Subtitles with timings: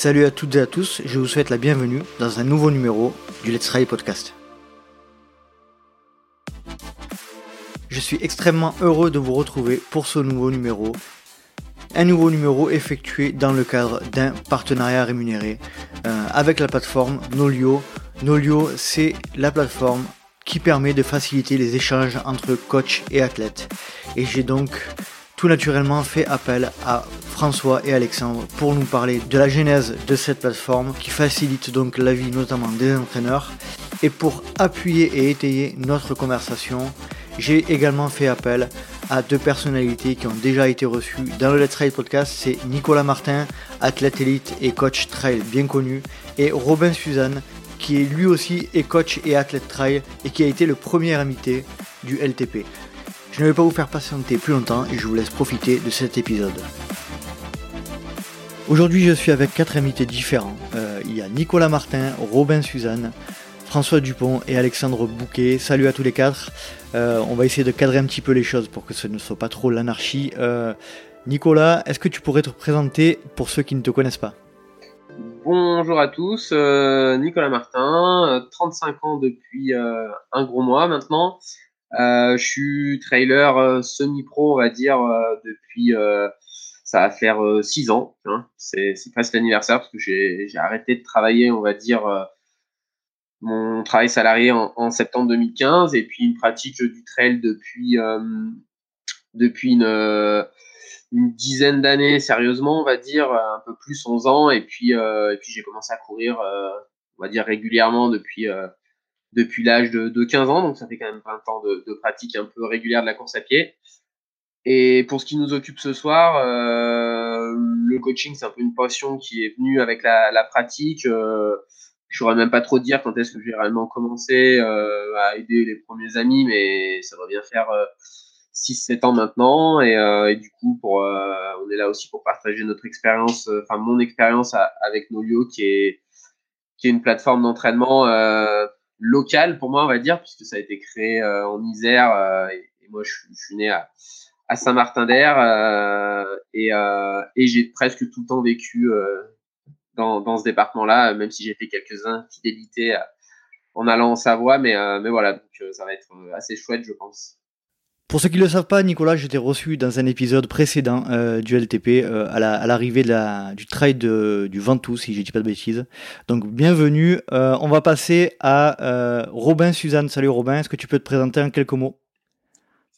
[0.00, 3.12] Salut à toutes et à tous, je vous souhaite la bienvenue dans un nouveau numéro
[3.42, 4.32] du Let's Ride Podcast.
[7.88, 10.92] Je suis extrêmement heureux de vous retrouver pour ce nouveau numéro.
[11.96, 15.58] Un nouveau numéro effectué dans le cadre d'un partenariat rémunéré
[16.06, 17.82] euh, avec la plateforme Nolio.
[18.22, 20.04] Nolio, c'est la plateforme
[20.44, 23.68] qui permet de faciliter les échanges entre coach et athlètes.
[24.14, 24.70] Et j'ai donc
[25.34, 27.04] tout naturellement fait appel à
[27.38, 31.96] François et Alexandre pour nous parler de la genèse de cette plateforme qui facilite donc
[31.96, 33.52] la vie notamment des entraîneurs.
[34.02, 36.80] Et pour appuyer et étayer notre conversation,
[37.38, 38.68] j'ai également fait appel
[39.08, 42.34] à deux personnalités qui ont déjà été reçues dans le Let's Trail podcast.
[42.36, 43.46] C'est Nicolas Martin,
[43.80, 46.02] athlète élite et coach trail bien connu,
[46.38, 47.40] et Robin Suzanne,
[47.78, 51.14] qui est lui aussi est coach et athlète trail et qui a été le premier
[51.14, 51.64] invité
[52.02, 52.66] du LTP.
[53.30, 55.90] Je ne vais pas vous faire patienter plus longtemps et je vous laisse profiter de
[55.90, 56.60] cet épisode.
[58.68, 60.54] Aujourd'hui, je suis avec quatre invités différents.
[60.76, 63.12] Euh, il y a Nicolas Martin, Robin Suzanne,
[63.64, 65.56] François Dupont et Alexandre Bouquet.
[65.56, 66.50] Salut à tous les quatre.
[66.94, 69.16] Euh, on va essayer de cadrer un petit peu les choses pour que ce ne
[69.16, 70.34] soit pas trop l'anarchie.
[70.36, 70.74] Euh,
[71.26, 74.34] Nicolas, est-ce que tu pourrais te présenter pour ceux qui ne te connaissent pas?
[75.46, 81.38] Bonjour à tous, Nicolas Martin, 35 ans depuis un gros mois maintenant.
[81.92, 84.98] Je suis trailer semi-pro, on va dire,
[85.42, 85.94] depuis
[86.88, 88.16] ça va faire six ans.
[88.56, 92.00] C'est, presque l'anniversaire parce que j'ai, arrêté de travailler, on va dire,
[93.42, 97.98] mon travail salarié en, septembre 2015 et puis une pratique du trail depuis,
[99.34, 100.46] depuis une,
[101.12, 104.48] dizaine d'années, sérieusement, on va dire, un peu plus 11 ans.
[104.48, 104.94] Et puis,
[105.42, 106.38] j'ai commencé à courir,
[107.18, 108.46] on va dire, régulièrement depuis
[109.62, 112.46] l'âge de, de, 15 ans, donc ça fait quand même 20 ans de, pratique un
[112.46, 113.74] peu régulière de la course à pied.
[114.70, 118.74] Et pour ce qui nous occupe ce soir, euh, le coaching, c'est un peu une
[118.74, 121.06] passion qui est venue avec la, pratique.
[121.06, 121.56] Euh,
[122.08, 125.64] je saurais même pas trop dire quand est-ce que j'ai réellement commencé euh, à aider
[125.64, 127.66] les premiers amis, mais ça va bien faire
[128.54, 129.80] 6-7 euh, ans maintenant.
[129.80, 134.54] Et, du coup, pour, on est là aussi pour partager notre expérience, enfin mon expérience
[134.82, 136.02] avec Nolio, qui est,
[136.76, 138.04] qui est une plateforme d'entraînement
[138.98, 143.02] local pour moi, on va dire, puisque ça a été créé en Isère et, moi
[143.04, 143.90] je, suis né à,
[144.48, 146.70] à Saint-Martin-d'Air euh, et,
[147.36, 148.90] et j'ai presque tout le temps vécu
[149.94, 152.96] dans, dans ce département-là, même si j'ai fait quelques infidélités
[153.74, 154.74] en allant en Savoie, mais,
[155.10, 157.38] voilà, donc ça va être assez chouette, je pense.
[158.08, 161.42] Pour ceux qui ne le savent pas, Nicolas, j'étais reçu dans un épisode précédent euh,
[161.42, 165.84] du LTP euh, à l'arrivée du trail du Ventoux, si je dis pas de bêtises.
[166.26, 167.20] Donc bienvenue.
[167.32, 170.08] Euh, on va passer à Robin Suzanne.
[170.08, 172.00] Salut Robin, est-ce que tu peux te présenter en quelques mots?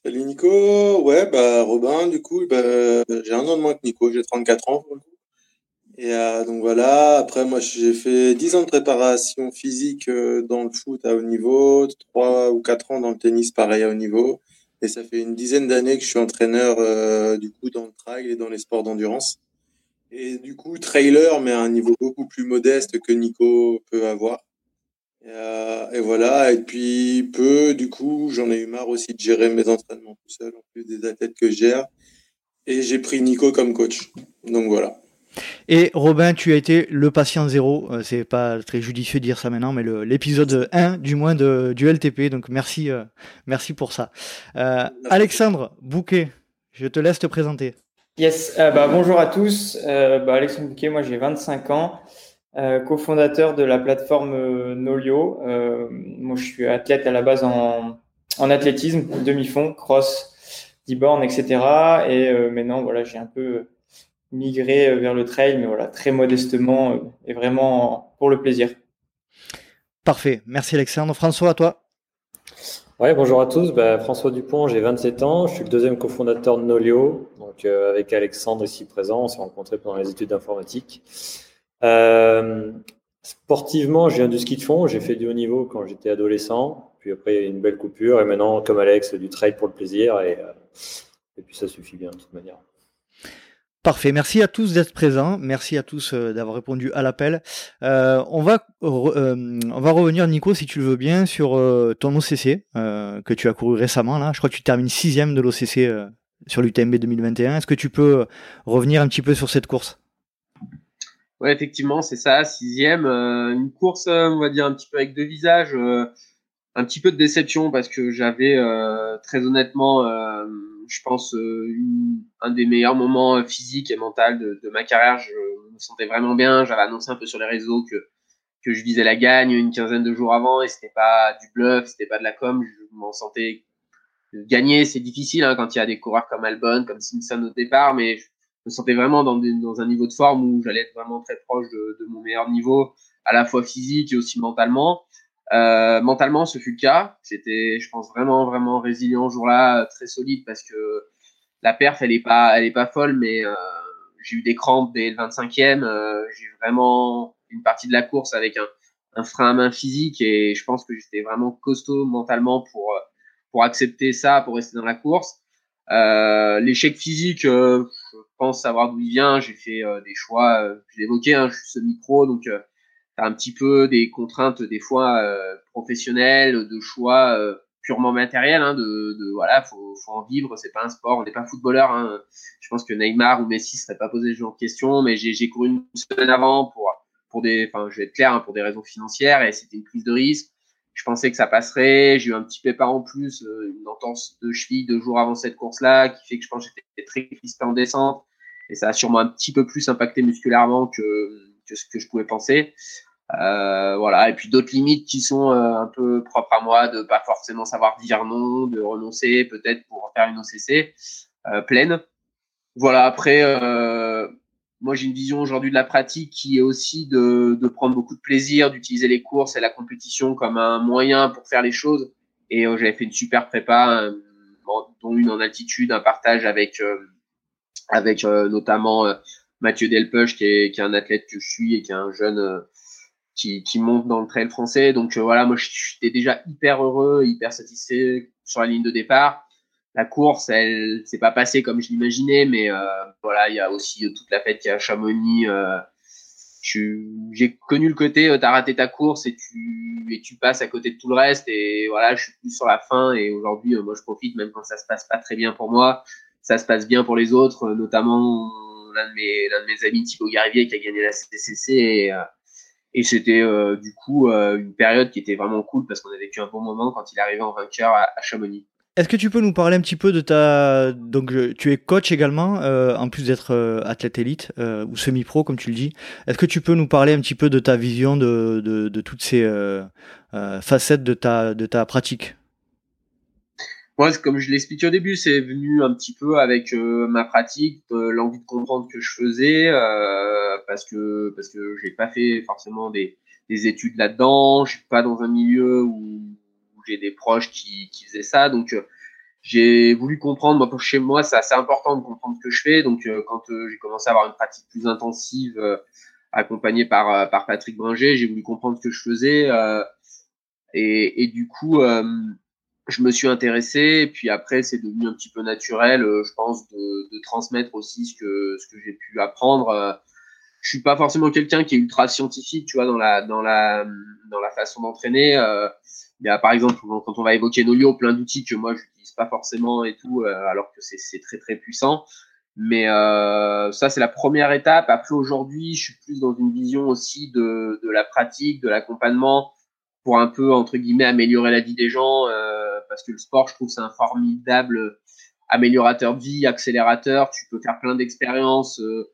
[0.02, 1.02] Salut Nico.
[1.02, 4.68] Ouais, bah Robin, du coup, bah, j'ai un an de moins que Nico, j'ai 34
[4.70, 4.84] ans.
[5.98, 6.10] Et
[6.46, 11.14] donc voilà, après moi j'ai fait 10 ans de préparation physique dans le foot à
[11.14, 14.40] haut niveau, 3 ou 4 ans dans le tennis pareil à haut niveau.
[14.80, 17.92] Et ça fait une dizaine d'années que je suis entraîneur euh, du coup dans le
[17.92, 19.38] trail et dans les sports d'endurance.
[20.10, 24.40] Et du coup, trailer, mais à un niveau beaucoup plus modeste que Nico peut avoir.
[25.24, 26.52] Et, euh, et voilà.
[26.52, 30.34] Et puis, peu, du coup, j'en ai eu marre aussi de gérer mes entraînements tout
[30.34, 31.86] seul, en plus des athlètes que je gère.
[32.66, 34.12] Et j'ai pris Nico comme coach.
[34.44, 35.00] Donc voilà.
[35.68, 37.88] Et Robin, tu as été le patient zéro.
[37.90, 41.72] Euh, c'est pas très judicieux de dire ça maintenant, mais l'épisode 1 du moins de,
[41.74, 42.30] du LTP.
[42.30, 43.04] Donc merci, euh,
[43.46, 44.10] merci pour ça.
[44.56, 46.28] Euh, Alexandre Bouquet,
[46.72, 47.74] je te laisse te présenter.
[48.18, 49.78] Yes, bah, bonjour à tous.
[49.84, 52.00] Bah, Alexandre Bouquet, moi j'ai 25 ans,
[52.86, 55.40] cofondateur de la plateforme Nolio.
[55.44, 57.98] moi je suis athlète à la base en,
[58.38, 60.34] en athlétisme, demi-fond, cross,
[60.86, 61.44] 10 bornes, etc.
[62.08, 63.66] Et maintenant, voilà, j'ai un peu
[64.32, 68.70] euh, vers le trail, mais voilà, très modestement euh, et vraiment pour le plaisir.
[70.04, 71.14] Parfait, merci Alexandre.
[71.14, 71.82] François, à toi.
[72.98, 73.72] Ouais, bonjour à tous.
[73.72, 75.46] Bah, François Dupont, j'ai 27 ans.
[75.46, 77.30] Je suis le deuxième cofondateur de Nolio.
[77.38, 81.02] Donc, euh, avec Alexandre ici présent, on s'est rencontrés pendant les études d'informatique.
[83.22, 84.86] Sportivement, je viens du ski de fond.
[84.86, 86.92] J'ai fait du haut niveau quand j'étais adolescent.
[87.00, 88.20] Puis après, une belle coupure.
[88.20, 90.20] Et maintenant, comme Alex, du trail pour le plaisir.
[90.20, 90.38] Et,
[91.36, 92.58] et puis, ça suffit bien de toute manière.
[93.82, 97.42] Parfait, merci à tous d'être présents, merci à tous euh, d'avoir répondu à l'appel.
[97.82, 101.52] Euh, on, va euh, on va revenir, Nico, si tu le veux bien, sur
[101.98, 104.18] ton OCC que tu as couru récemment.
[104.18, 104.32] Là.
[104.34, 105.90] Je crois que tu termines sixième de l'OCC
[106.46, 107.56] sur l'UTMB 2021.
[107.56, 108.26] Est-ce que tu peux
[108.66, 109.99] revenir un petit peu sur cette course?
[111.40, 113.06] Oui, effectivement, c'est ça, sixième.
[113.06, 115.74] une course, on va dire, un petit peu avec deux visages.
[115.74, 118.56] un petit peu de déception parce que j'avais,
[119.22, 120.04] très honnêtement
[120.90, 121.68] je pense, euh,
[122.40, 125.18] un des meilleurs moments physiques et mentaux de, ma carrière.
[125.18, 125.32] Je
[125.72, 126.64] me sentais vraiment bien.
[126.64, 127.96] J'avais annoncé un peu sur les réseaux que
[128.62, 131.86] que je visais la gagne une quinzaine de jours avant et c'était pas du bluff,
[131.86, 132.62] c'était pas de la com.
[132.62, 133.64] Je m'en sentais
[134.34, 137.54] gagner, c'est difficile hein, quand il y a des coureurs comme Albon, comme Simpson au
[137.54, 138.26] départ, mais je
[138.70, 142.06] me sentais vraiment dans, un niveau de forme où j'allais être vraiment très proche de,
[142.08, 142.94] mon meilleur niveau,
[143.24, 145.02] à la fois physique et aussi mentalement.
[145.52, 147.18] Euh, mentalement, ce fut le cas.
[147.28, 151.04] J'étais, je pense, vraiment, vraiment résilient jour-là, très solide parce que
[151.62, 153.54] la perf, elle est pas, elle est pas folle, mais euh,
[154.24, 155.82] j'ai eu des crampes dès le 25e.
[155.82, 158.66] Euh, j'ai vraiment une partie de la course avec un,
[159.16, 162.94] un, frein à main physique et je pense que j'étais vraiment costaud mentalement pour
[163.50, 165.40] pour accepter ça, pour rester dans la course.
[165.90, 169.40] Euh, L'échec physique, euh, je pense savoir d'où il vient.
[169.40, 172.60] J'ai fait euh, des choix, je évoqué, hein, je suis semi-pro, donc euh,
[173.18, 175.22] tu as un petit peu des contraintes des fois
[175.72, 177.38] professionnelles, de choix
[177.82, 178.62] purement matériels.
[178.62, 180.56] Hein, de, de, voilà, faut, faut en vivre.
[180.56, 181.90] C'est pas un sport, on n'est pas footballeur.
[181.90, 182.20] Hein.
[182.60, 185.16] Je pense que Neymar ou Messi ne seraient pas posé ce genre de questions, mais
[185.16, 186.90] j'ai couru une semaine avant pour
[187.30, 189.84] pour des, enfin, je vais être clair, hein, pour des raisons financières et c'était une
[189.84, 190.50] prise de risque
[190.94, 192.18] je pensais que ça passerait.
[192.18, 195.34] J'ai eu un petit pépin en plus, euh, une entorse de cheville deux jours avant
[195.34, 198.24] cette course-là, qui fait que je pense que j'étais très crispé en descente.
[198.68, 201.02] Et ça a sûrement un petit peu plus impacté musculairement que,
[201.68, 202.74] que ce que je pouvais penser.
[203.38, 204.28] Euh, voilà.
[204.28, 207.64] Et puis d'autres limites qui sont euh, un peu propres à moi, de pas forcément
[207.64, 210.94] savoir dire non, de renoncer peut-être pour faire une OCC
[211.46, 212.00] euh, pleine.
[212.76, 213.04] Voilà.
[213.04, 213.60] Après, euh,
[214.80, 218.16] moi j'ai une vision aujourd'hui de la pratique qui est aussi de, de prendre beaucoup
[218.16, 222.12] de plaisir, d'utiliser les courses et la compétition comme un moyen pour faire les choses.
[222.48, 224.12] Et euh, j'avais fait une super prépa, euh,
[225.02, 226.98] dont une en altitude, un partage avec euh,
[227.88, 229.12] avec notamment
[229.60, 232.12] Mathieu Delpech qui est, qui est un athlète que je suis et qui est un
[232.12, 232.62] jeune
[233.34, 234.92] qui, qui monte dans le trail français.
[234.92, 239.44] Donc voilà, moi j'étais déjà hyper heureux, hyper satisfait sur la ligne de départ
[239.94, 242.78] la course, elle s'est pas passée comme je l'imaginais, mais euh,
[243.22, 245.48] voilà, il y a aussi toute la fête qui a à Chamonix.
[245.48, 245.78] Euh,
[246.62, 250.66] j'ai connu le côté, euh, t'as raté ta course et tu et tu passes à
[250.66, 253.76] côté de tout le reste et voilà, je suis plus sur la fin et aujourd'hui,
[253.76, 256.04] moi je profite même quand ça se passe pas très bien pour moi,
[256.42, 258.50] ça se passe bien pour les autres, notamment
[258.94, 262.12] l'un de mes de mes amis Thibaut Garivier qui a gagné la CCC
[262.92, 263.42] et c'était
[263.80, 266.92] du coup une période qui était vraiment cool parce qu'on a vécu un bon moment
[266.92, 268.66] quand il arrivé en vainqueur à Chamonix.
[269.00, 272.12] Est-ce que tu peux nous parler un petit peu de ta donc tu es coach
[272.12, 275.94] également euh, en plus d'être euh, athlète élite euh, ou semi-pro comme tu le dis.
[276.26, 279.22] Est-ce que tu peux nous parler un petit peu de ta vision de, de, toutes
[279.22, 279.84] ces euh,
[280.34, 282.36] euh, facettes de ta de ta pratique?
[283.96, 288.40] Moi, comme je l'expliquais au début, c'est venu un petit peu avec ma pratique, l'envie
[288.40, 289.72] de comprendre ce que je faisais
[290.68, 293.16] parce que parce que j'ai pas fait forcément des,
[293.48, 294.66] des études là-dedans.
[294.66, 296.20] Je suis pas dans un milieu où
[296.86, 298.48] j'ai des proches qui, faisaient ça.
[298.48, 298.86] Donc, euh,
[299.42, 300.66] j'ai voulu comprendre.
[300.66, 302.82] Moi, chez moi, c'est assez important de comprendre ce que je fais.
[302.82, 305.60] Donc, euh, quand euh, j'ai commencé à avoir une pratique plus intensive,
[306.32, 309.48] accompagnée par, Patrick Bringer, j'ai voulu comprendre ce que je faisais.
[310.74, 311.80] Et, du coup,
[312.88, 314.06] je me suis intéressé.
[314.12, 318.14] Puis après, c'est devenu un petit peu naturel, je pense, de, de, transmettre aussi ce
[318.16, 320.00] que, ce que j'ai pu apprendre.
[320.60, 323.84] je suis pas forcément quelqu'un qui est ultra scientifique, tu vois, dans la, dans la,
[324.30, 325.36] dans la façon d'entraîner.
[326.20, 328.80] Il y a par exemple quand on va évoquer Nolio, plein d'outils que moi je
[328.80, 332.04] n'utilise pas forcément et tout, euh, alors que c'est très très puissant.
[332.56, 334.86] Mais euh, ça c'est la première étape.
[334.88, 339.52] Après aujourd'hui, je suis plus dans une vision aussi de, de la pratique, de l'accompagnement
[340.04, 343.48] pour un peu entre guillemets améliorer la vie des gens, euh, parce que le sport,
[343.48, 344.98] je trouve c'est un formidable
[345.48, 347.30] améliorateur de vie, accélérateur.
[347.30, 348.80] Tu peux faire plein d'expériences.
[348.80, 349.10] Euh,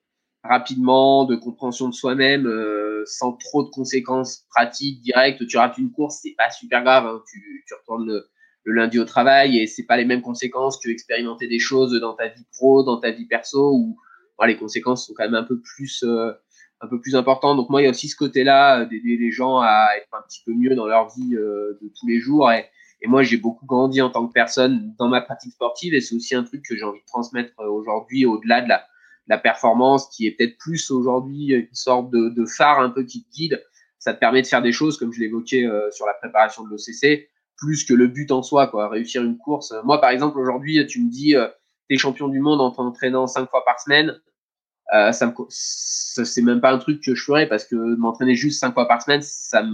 [0.46, 5.46] rapidement, de compréhension de soi-même, euh, sans trop de conséquences pratiques directes.
[5.46, 7.06] Tu rates une course, c'est pas super grave.
[7.06, 7.22] Hein.
[7.30, 11.60] Tu, retournes le, lundi au travail et c'est pas les mêmes conséquences que expérimenter des
[11.60, 13.96] choses dans ta vie pro, dans ta vie perso où
[14.44, 16.32] les conséquences sont quand même un peu plus euh,
[16.80, 17.56] un peu plus importantes.
[17.56, 20.22] Donc moi, il y a aussi ce côté-là euh, d'aider les gens à être un
[20.22, 22.50] petit peu mieux dans leur vie de tous les jours.
[22.50, 26.16] Et moi, j'ai beaucoup grandi en tant que personne dans ma pratique sportive et c'est
[26.16, 28.84] aussi un truc que j'ai envie de transmettre aujourd'hui au-delà de la
[29.26, 33.24] la performance qui est peut-être plus aujourd'hui une sorte de, de, phare un peu qui
[33.24, 33.64] te guide.
[33.98, 36.70] Ça te permet de faire des choses, comme je l'évoquais euh, sur la préparation de
[36.70, 38.88] l'OCC, plus que le but en soi, quoi.
[38.88, 39.74] Réussir une course.
[39.84, 41.48] Moi, par exemple, aujourd'hui, tu me dis, euh,
[41.88, 44.20] t'es champion du monde en t'entraînant cinq fois par semaine.
[44.94, 48.60] Euh, ça me, c'est même pas un truc que je ferais parce que m'entraîner juste
[48.60, 49.64] cinq fois par semaine, ça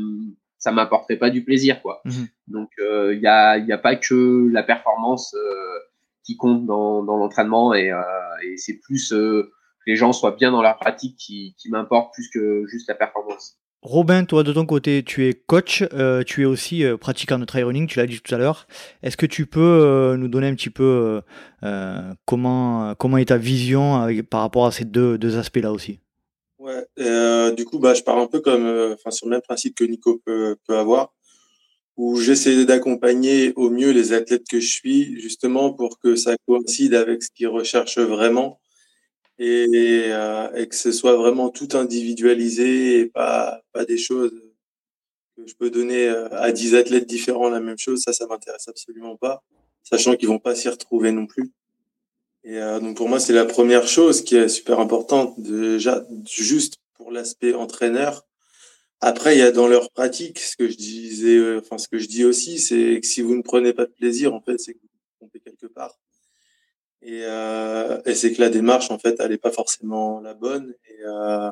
[0.62, 2.00] ça m'apporterait pas du plaisir, quoi.
[2.04, 2.24] Mmh.
[2.46, 5.78] Donc, il euh, y a, y a pas que la performance euh,
[6.24, 8.00] qui compte dans, dans l'entraînement et, euh,
[8.44, 9.50] et c'est plus euh,
[9.84, 12.94] que les gens soient bien dans leur pratique qui, qui m'importe plus que juste la
[12.94, 13.58] performance.
[13.82, 17.44] Robin, toi de ton côté, tu es coach, euh, tu es aussi euh, pratiquant de
[17.44, 18.68] trail running, tu l'as dit tout à l'heure.
[19.02, 21.20] Est-ce que tu peux euh, nous donner un petit peu
[22.24, 25.98] comment comment est ta vision avec, par rapport à ces deux, deux aspects-là aussi?
[26.62, 29.40] Ouais, euh, du coup, bah, je pars un peu comme, euh, enfin, sur le même
[29.40, 31.12] principe que Nico peut, peut avoir,
[31.96, 36.94] où j'essaie d'accompagner au mieux les athlètes que je suis, justement pour que ça coïncide
[36.94, 38.60] avec ce qu'ils recherchent vraiment
[39.38, 39.66] et,
[40.08, 44.32] euh, et, que ce soit vraiment tout individualisé et pas, pas des choses
[45.36, 48.02] que je peux donner à 10 athlètes différents la même chose.
[48.02, 49.42] Ça, ça m'intéresse absolument pas,
[49.82, 51.50] sachant qu'ils vont pas s'y retrouver non plus.
[52.44, 56.76] Et euh, donc pour moi, c'est la première chose qui est super importante, déjà juste
[56.94, 58.26] pour l'aspect entraîneur.
[59.02, 61.98] Après, il y a dans leur pratique, ce que je disais, euh, enfin ce que
[61.98, 64.74] je dis aussi, c'est que si vous ne prenez pas de plaisir, en fait, c'est
[64.74, 65.98] que vous vous trompez quelque part.
[67.02, 70.74] Et, euh, et c'est que la démarche, en fait, elle n'est pas forcément la bonne.
[70.88, 71.50] Et, euh,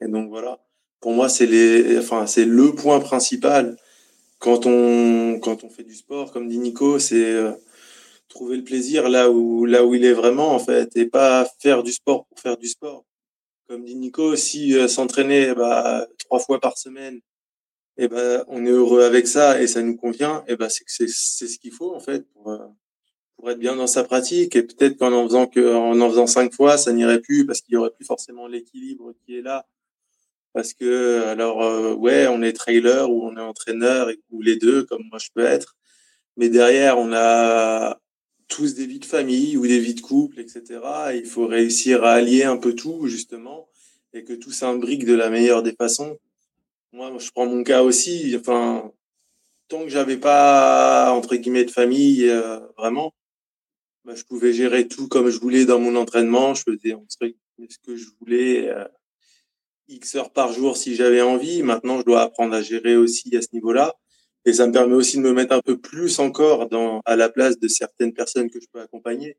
[0.00, 0.60] et donc voilà.
[1.00, 3.76] Pour moi, c'est les, enfin c'est le point principal
[4.38, 7.52] quand on quand on fait du sport, comme dit Nico, c'est euh,
[8.28, 11.82] trouver le plaisir là où là où il est vraiment en fait et pas faire
[11.82, 13.04] du sport pour faire du sport.
[13.68, 17.20] Comme dit Nico, si euh, s'entraîner bah, trois fois par semaine,
[17.96, 20.84] et eh ben on est heureux avec ça et ça nous convient, et ben c'est
[20.86, 22.58] c'est c'est ce qu'il faut en fait pour euh,
[23.36, 24.56] pour être bien dans sa pratique.
[24.56, 27.60] Et peut-être qu'en en faisant que en en faisant cinq fois ça n'irait plus parce
[27.60, 29.66] qu'il y aurait plus forcément l'équilibre qui est là.
[30.52, 34.84] Parce que alors euh, ouais on est trailer ou on est entraîneur ou les deux
[34.84, 35.76] comme moi je peux être.
[36.36, 38.00] Mais derrière on a
[38.48, 40.80] tous des vies de famille ou des vies de couple, etc.
[41.14, 43.68] il faut réussir à allier un peu tout, justement,
[44.12, 46.18] et que tout s'imbrique de la meilleure des façons.
[46.92, 48.36] Moi, je prends mon cas aussi.
[48.38, 48.92] Enfin,
[49.68, 53.14] tant que j'avais pas, entre guillemets, de famille, euh, vraiment,
[54.04, 56.54] bah, je pouvais gérer tout comme je voulais dans mon entraînement.
[56.54, 58.84] Je faisais ce que je voulais, euh,
[59.88, 61.62] X heures par jour si j'avais envie.
[61.62, 63.94] Maintenant, je dois apprendre à gérer aussi à ce niveau-là.
[64.46, 67.28] Et ça me permet aussi de me mettre un peu plus encore dans, à la
[67.28, 69.36] place de certaines personnes que je peux accompagner.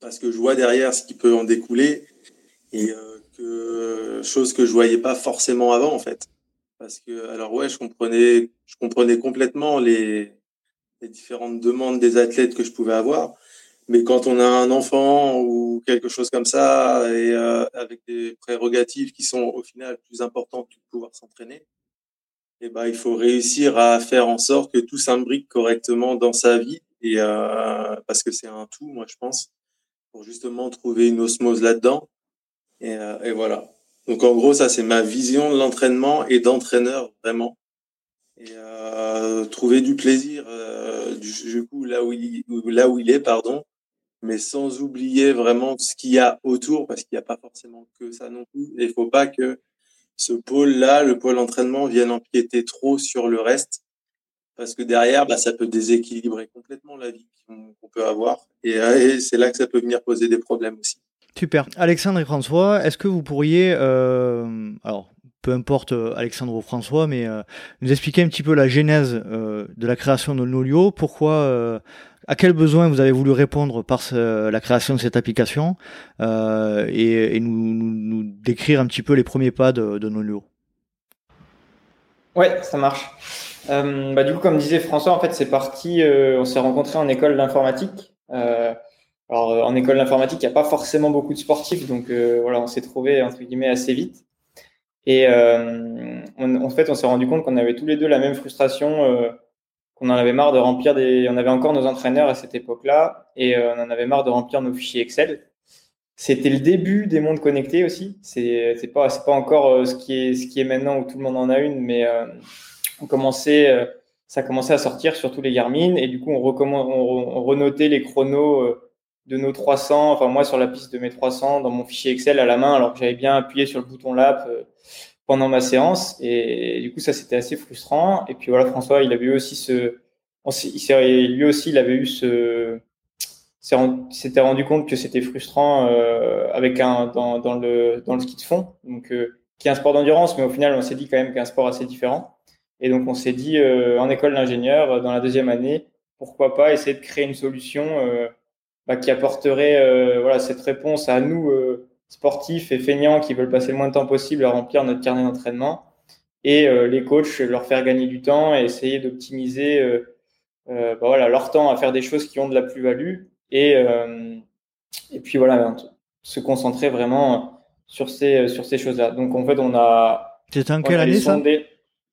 [0.00, 2.06] Parce que je vois derrière ce qui peut en découler
[2.72, 6.26] et euh, que chose que je voyais pas forcément avant en fait.
[6.78, 10.32] Parce que alors ouais, je comprenais, je comprenais complètement les,
[11.00, 13.34] les différentes demandes des athlètes que je pouvais avoir.
[13.88, 18.36] Mais quand on a un enfant ou quelque chose comme ça et euh, avec des
[18.40, 21.66] prérogatives qui sont au final plus importantes que de pouvoir s'entraîner,
[22.66, 26.56] eh ben, il faut réussir à faire en sorte que tout s'imbrique correctement dans sa
[26.58, 29.50] vie et euh, parce que c'est un tout, moi je pense,
[30.12, 32.08] pour justement trouver une osmose là-dedans.
[32.80, 33.70] Et, euh, voilà.
[34.06, 37.58] Donc en gros, ça c'est ma vision de l'entraînement et d'entraîneur vraiment.
[38.38, 40.44] Et euh, trouver du plaisir
[41.20, 43.64] du, coup là où il là où il est, pardon,
[44.22, 47.86] mais sans oublier vraiment ce qu'il y a autour parce qu'il n'y a pas forcément
[48.00, 48.72] que ça non plus.
[48.78, 49.60] Et il faut pas que
[50.16, 53.82] ce pôle-là, le pôle entraînement, vienne empiéter trop sur le reste,
[54.56, 59.20] parce que derrière, bah, ça peut déséquilibrer complètement la vie qu'on peut avoir, euh, et,
[59.20, 60.96] c'est là que ça peut venir poser des problèmes aussi.
[61.36, 61.66] Super.
[61.76, 65.13] Alexandre et François, est-ce que vous pourriez, euh, alors
[65.44, 67.28] peu importe euh, Alexandre ou François, mais
[67.82, 71.82] nous expliquer un petit peu la genèse de la création de Nolio, pourquoi
[72.26, 75.76] à quel besoin vous avez voulu répondre par la création de cette application
[76.20, 80.44] euh, et, nous, décrire un petit peu les premiers pas de, de Nolio?
[82.34, 83.10] Ouais, ça marche.
[83.68, 86.02] Euh, bah, du coup, comme disait François, en fait, c'est parti.
[86.02, 88.14] Euh, on s'est rencontrés en école d'informatique.
[88.30, 92.66] alors, en école d'informatique, il n'y a pas forcément beaucoup de sportifs, donc voilà, on
[92.66, 94.24] s'est trouvé entre guillemets assez vite.
[95.06, 99.32] Et en fait, on s'est rendu compte qu'on avait tous les deux la même frustration
[99.94, 101.28] qu'on en avait marre de remplir des.
[101.30, 104.30] On avait encore nos entraîneurs à cette époque-là et euh, on en avait marre de
[104.30, 105.46] remplir nos fichiers Excel.
[106.16, 108.18] C'était le début des mondes connectés aussi.
[108.22, 111.18] C'est pas c'est pas encore euh, ce qui est ce qui est maintenant où tout
[111.18, 112.26] le monde en a une, mais euh,
[113.00, 113.88] on commençait
[114.26, 117.88] ça commençait à sortir sur tous les Garmin et du coup on recommande on, renotait
[117.88, 118.76] les chronos
[119.26, 120.12] de nos 300.
[120.12, 122.74] Enfin moi sur la piste de mes 300 dans mon fichier Excel à la main
[122.74, 124.48] alors que j'avais bien appuyé sur le bouton lap
[125.26, 126.16] pendant ma séance.
[126.20, 128.24] Et, du coup, ça, c'était assez frustrant.
[128.26, 129.98] Et puis voilà, François, il avait eu aussi ce,
[130.44, 132.80] lui aussi, il avait eu ce,
[134.10, 138.36] s'était rendu compte que c'était frustrant euh, avec un dans, dans, le dans le ski
[138.36, 141.08] de fond, donc euh, qui est un sport d'endurance, mais au final, on s'est dit
[141.08, 142.36] quand même qu'un sport assez différent.
[142.80, 145.86] Et donc, on s'est dit euh, en école d'ingénieur, dans la deuxième année,
[146.18, 147.84] pourquoi pas essayer de créer une solution
[148.86, 151.50] bah, qui apporterait voilà cette réponse à nous
[152.08, 155.22] sportifs et feignants qui veulent passer le moins de temps possible à remplir notre carnet
[155.22, 155.86] d'entraînement
[156.44, 160.14] et euh, les coachs leur faire gagner du temps et essayer d'optimiser euh,
[160.68, 163.74] euh, bah voilà, leur temps à faire des choses qui ont de la plus-value et,
[165.12, 165.76] et puis voilà,
[166.22, 169.10] se concentrer vraiment sur ces, sur ces choses-là.
[169.10, 170.40] Donc en fait, on a.
[170.52, 171.40] C'était en quelle année ça?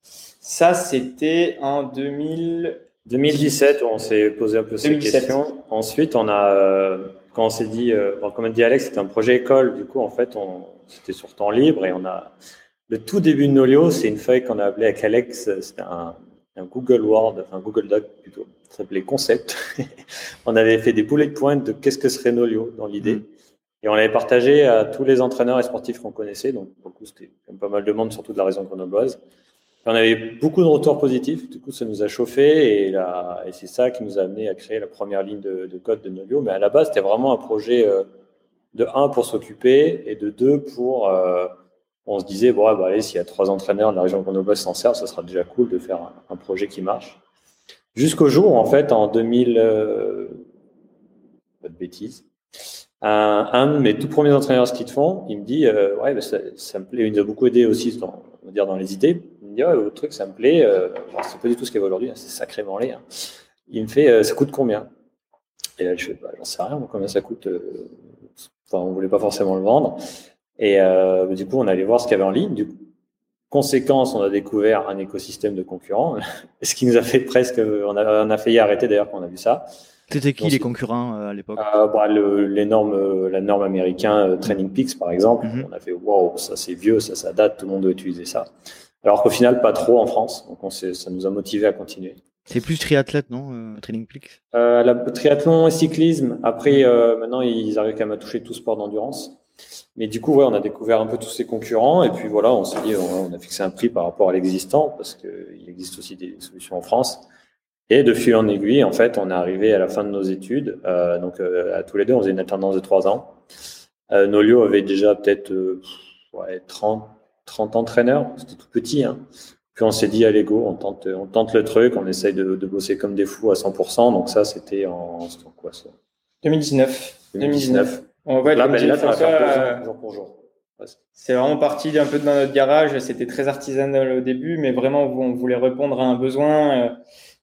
[0.03, 2.79] Ça, c'était en 2000.
[3.08, 5.63] 2017, on s'est posé un peu ces questions.
[5.70, 6.98] Ensuite, on a,
[7.34, 9.75] quand quand on s'est dit, euh, comme a dit Alex, c'était un projet école.
[9.75, 12.31] Du coup, en fait, on, c'était sur temps libre et on a
[12.89, 15.50] le tout début de Nolio, c'est une feuille qu'on a appelée avec Alex.
[15.62, 16.13] C'était un,
[16.58, 18.46] un, Google Word, un Google Doc plutôt.
[18.70, 19.55] Ça s'appelait Concept.
[20.46, 23.15] on avait fait des bullet points de qu'est-ce que serait Nolio dans l'idée.
[23.15, 23.24] Mm.
[23.84, 26.51] Et on l'avait partagé à tous les entraîneurs et sportifs qu'on connaissait.
[26.51, 29.20] Donc, pour le coup, c'était pas mal de monde, surtout de la région grenobloise.
[29.85, 33.67] On avait beaucoup de retours positifs, du coup ça nous a chauffé et, et c'est
[33.67, 36.41] ça qui nous a amené à créer la première ligne de, code de Nolio.
[36.41, 38.03] Mais à la base, c'était vraiment un projet euh,
[38.75, 41.09] de un pour s'occuper et de deux pour.
[41.09, 41.47] Euh,
[42.05, 44.59] on se disait, bon, bah, allez, s'il y a trois entraîneurs de la région grenobloise
[44.59, 47.19] s'en servent, ça sera déjà cool de faire un, projet qui marche.
[47.95, 50.27] Jusqu'au jour, en fait, en 2000, euh,
[51.61, 52.25] pas de bêtises,
[53.01, 56.21] un, un, de mes tout premiers entraîneurs ski de fond, il me dit, ouais, bah,
[56.21, 58.77] ça, ça, me plaît, il nous a beaucoup aidé aussi dans, on va dire, dans
[58.77, 59.21] les idées
[59.51, 60.65] me dit, le truc, ça me plaît.
[60.65, 60.89] Euh,
[61.24, 62.93] c'est pas du tout ce qu'il y avait aujourd'hui, hein, c'est sacrément laid.
[62.93, 63.01] Hein.
[63.70, 64.88] Il me fait, euh, ça coûte combien?
[65.79, 67.48] Et là, je fais, bah, j'en sais rien, combien ça coûte.
[67.48, 67.89] Euh,
[68.67, 69.98] enfin, on voulait pas forcément le vendre.
[70.60, 70.77] Et
[71.31, 72.53] du coup, on allait voir ce qu'il y avait en ligne.
[72.53, 72.75] Du coup,
[73.50, 76.17] conséquence, on a découvert un écosystème de concurrents,
[76.62, 79.24] ce qui nous a fait presque, on a, on a failli arrêter d'ailleurs quand on
[79.24, 79.65] a vu ça.
[80.12, 81.58] C'était qui les concurrents à l'époque?
[81.58, 85.48] Bah, les normes, La norme américain Training Peaks, par exemple.
[85.48, 85.67] Mhm.
[85.70, 88.25] On a fait wow, ça c'est vieux, ça, ça date, tout le monde doit utiliser
[88.25, 88.46] ça.
[89.03, 90.48] Alors qu'au final, pas trop en France.
[90.48, 92.15] Donc, on ça nous a motivé à continuer.
[92.46, 94.41] C'est plus triathlète, non euh, Training Peaks?
[94.55, 96.39] Euh, la, Triathlon et cyclisme.
[96.43, 99.38] Après, euh, maintenant, ils arrivent quand même à toucher tout sport d'endurance.
[99.96, 102.03] Mais du coup, ouais, on a découvert un peu tous ces concurrents.
[102.03, 104.93] Et puis voilà, on s'est dit, on, a fixé un prix par rapport à l'existant,
[104.98, 107.27] parce qu'il existe aussi des solutions en France.
[107.89, 110.22] Et de fil en aiguille, en fait, on est arrivé à la fin de nos
[110.22, 110.79] études.
[110.86, 113.34] Euh, donc, euh, à tous les deux, on faisait une alternance de trois ans.
[114.13, 115.51] Euh, Nolio avait déjà peut-être
[116.31, 117.05] ouais, 30,
[117.45, 119.03] 30 entraîneurs, c'était tout petit.
[119.03, 119.19] Hein.
[119.74, 122.55] Puis on s'est dit, allez go, on tente, on tente le truc, on essaye de,
[122.55, 124.13] de bosser comme des fous à 100%.
[124.13, 125.89] Donc ça, c'était en, quoi ça?
[126.43, 127.19] 2019.
[127.36, 128.03] 2019.
[128.25, 130.38] On va là, ben là, ça va jour pour jour.
[131.13, 132.98] C'est vraiment parti un peu dans notre garage.
[133.00, 136.85] C'était très artisanal au début, mais vraiment, on voulait répondre à un besoin.
[136.85, 136.89] Euh,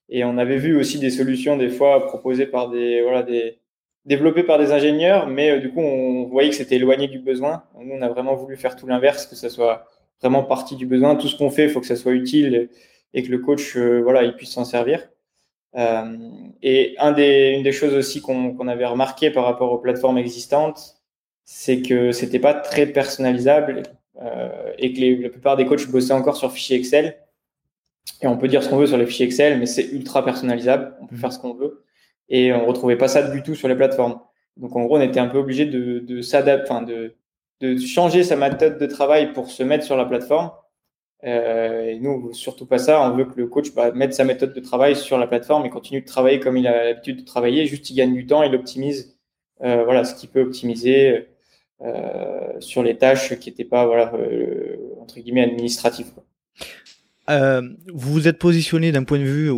[0.09, 3.59] et on avait vu aussi des solutions, des fois, proposées par des, voilà, des,
[4.05, 7.63] développées par des ingénieurs, mais euh, du coup, on voyait que c'était éloigné du besoin.
[7.79, 9.85] Nous, on a vraiment voulu faire tout l'inverse, que ça soit
[10.21, 11.15] vraiment partie du besoin.
[11.15, 12.69] Tout ce qu'on fait, il faut que ça soit utile
[13.13, 15.09] et que le coach, euh, voilà, il puisse s'en servir.
[15.75, 16.17] Euh,
[16.61, 20.97] et un des, une des choses aussi qu'on avait remarqué par rapport aux plateformes existantes,
[21.45, 23.83] c'est que c'était pas très personnalisable
[24.21, 27.17] euh, et que la plupart des coachs bossaient encore sur fichiers Excel.
[28.21, 30.95] Et on peut dire ce qu'on veut sur les fichiers Excel, mais c'est ultra personnalisable.
[31.01, 31.19] On peut mmh.
[31.19, 31.83] faire ce qu'on veut.
[32.27, 34.19] Et on retrouvait pas ça du tout sur les plateformes.
[34.57, 37.15] Donc en gros, on était un peu obligé de, de s'adapter, enfin de,
[37.61, 40.51] de changer sa méthode de travail pour se mettre sur la plateforme.
[41.25, 43.01] Euh, et nous, surtout pas ça.
[43.01, 45.69] On veut que le coach bah, mette sa méthode de travail sur la plateforme et
[45.69, 47.65] continue de travailler comme il a l'habitude de travailler.
[47.65, 49.17] Juste, il gagne du temps, il optimise
[49.61, 51.27] euh, voilà, ce qu'il peut optimiser
[51.81, 54.13] euh, sur les tâches qui n'étaient pas voilà,
[55.01, 56.11] entre guillemets administratives.
[57.27, 59.51] Vous vous êtes positionné d'un point de vue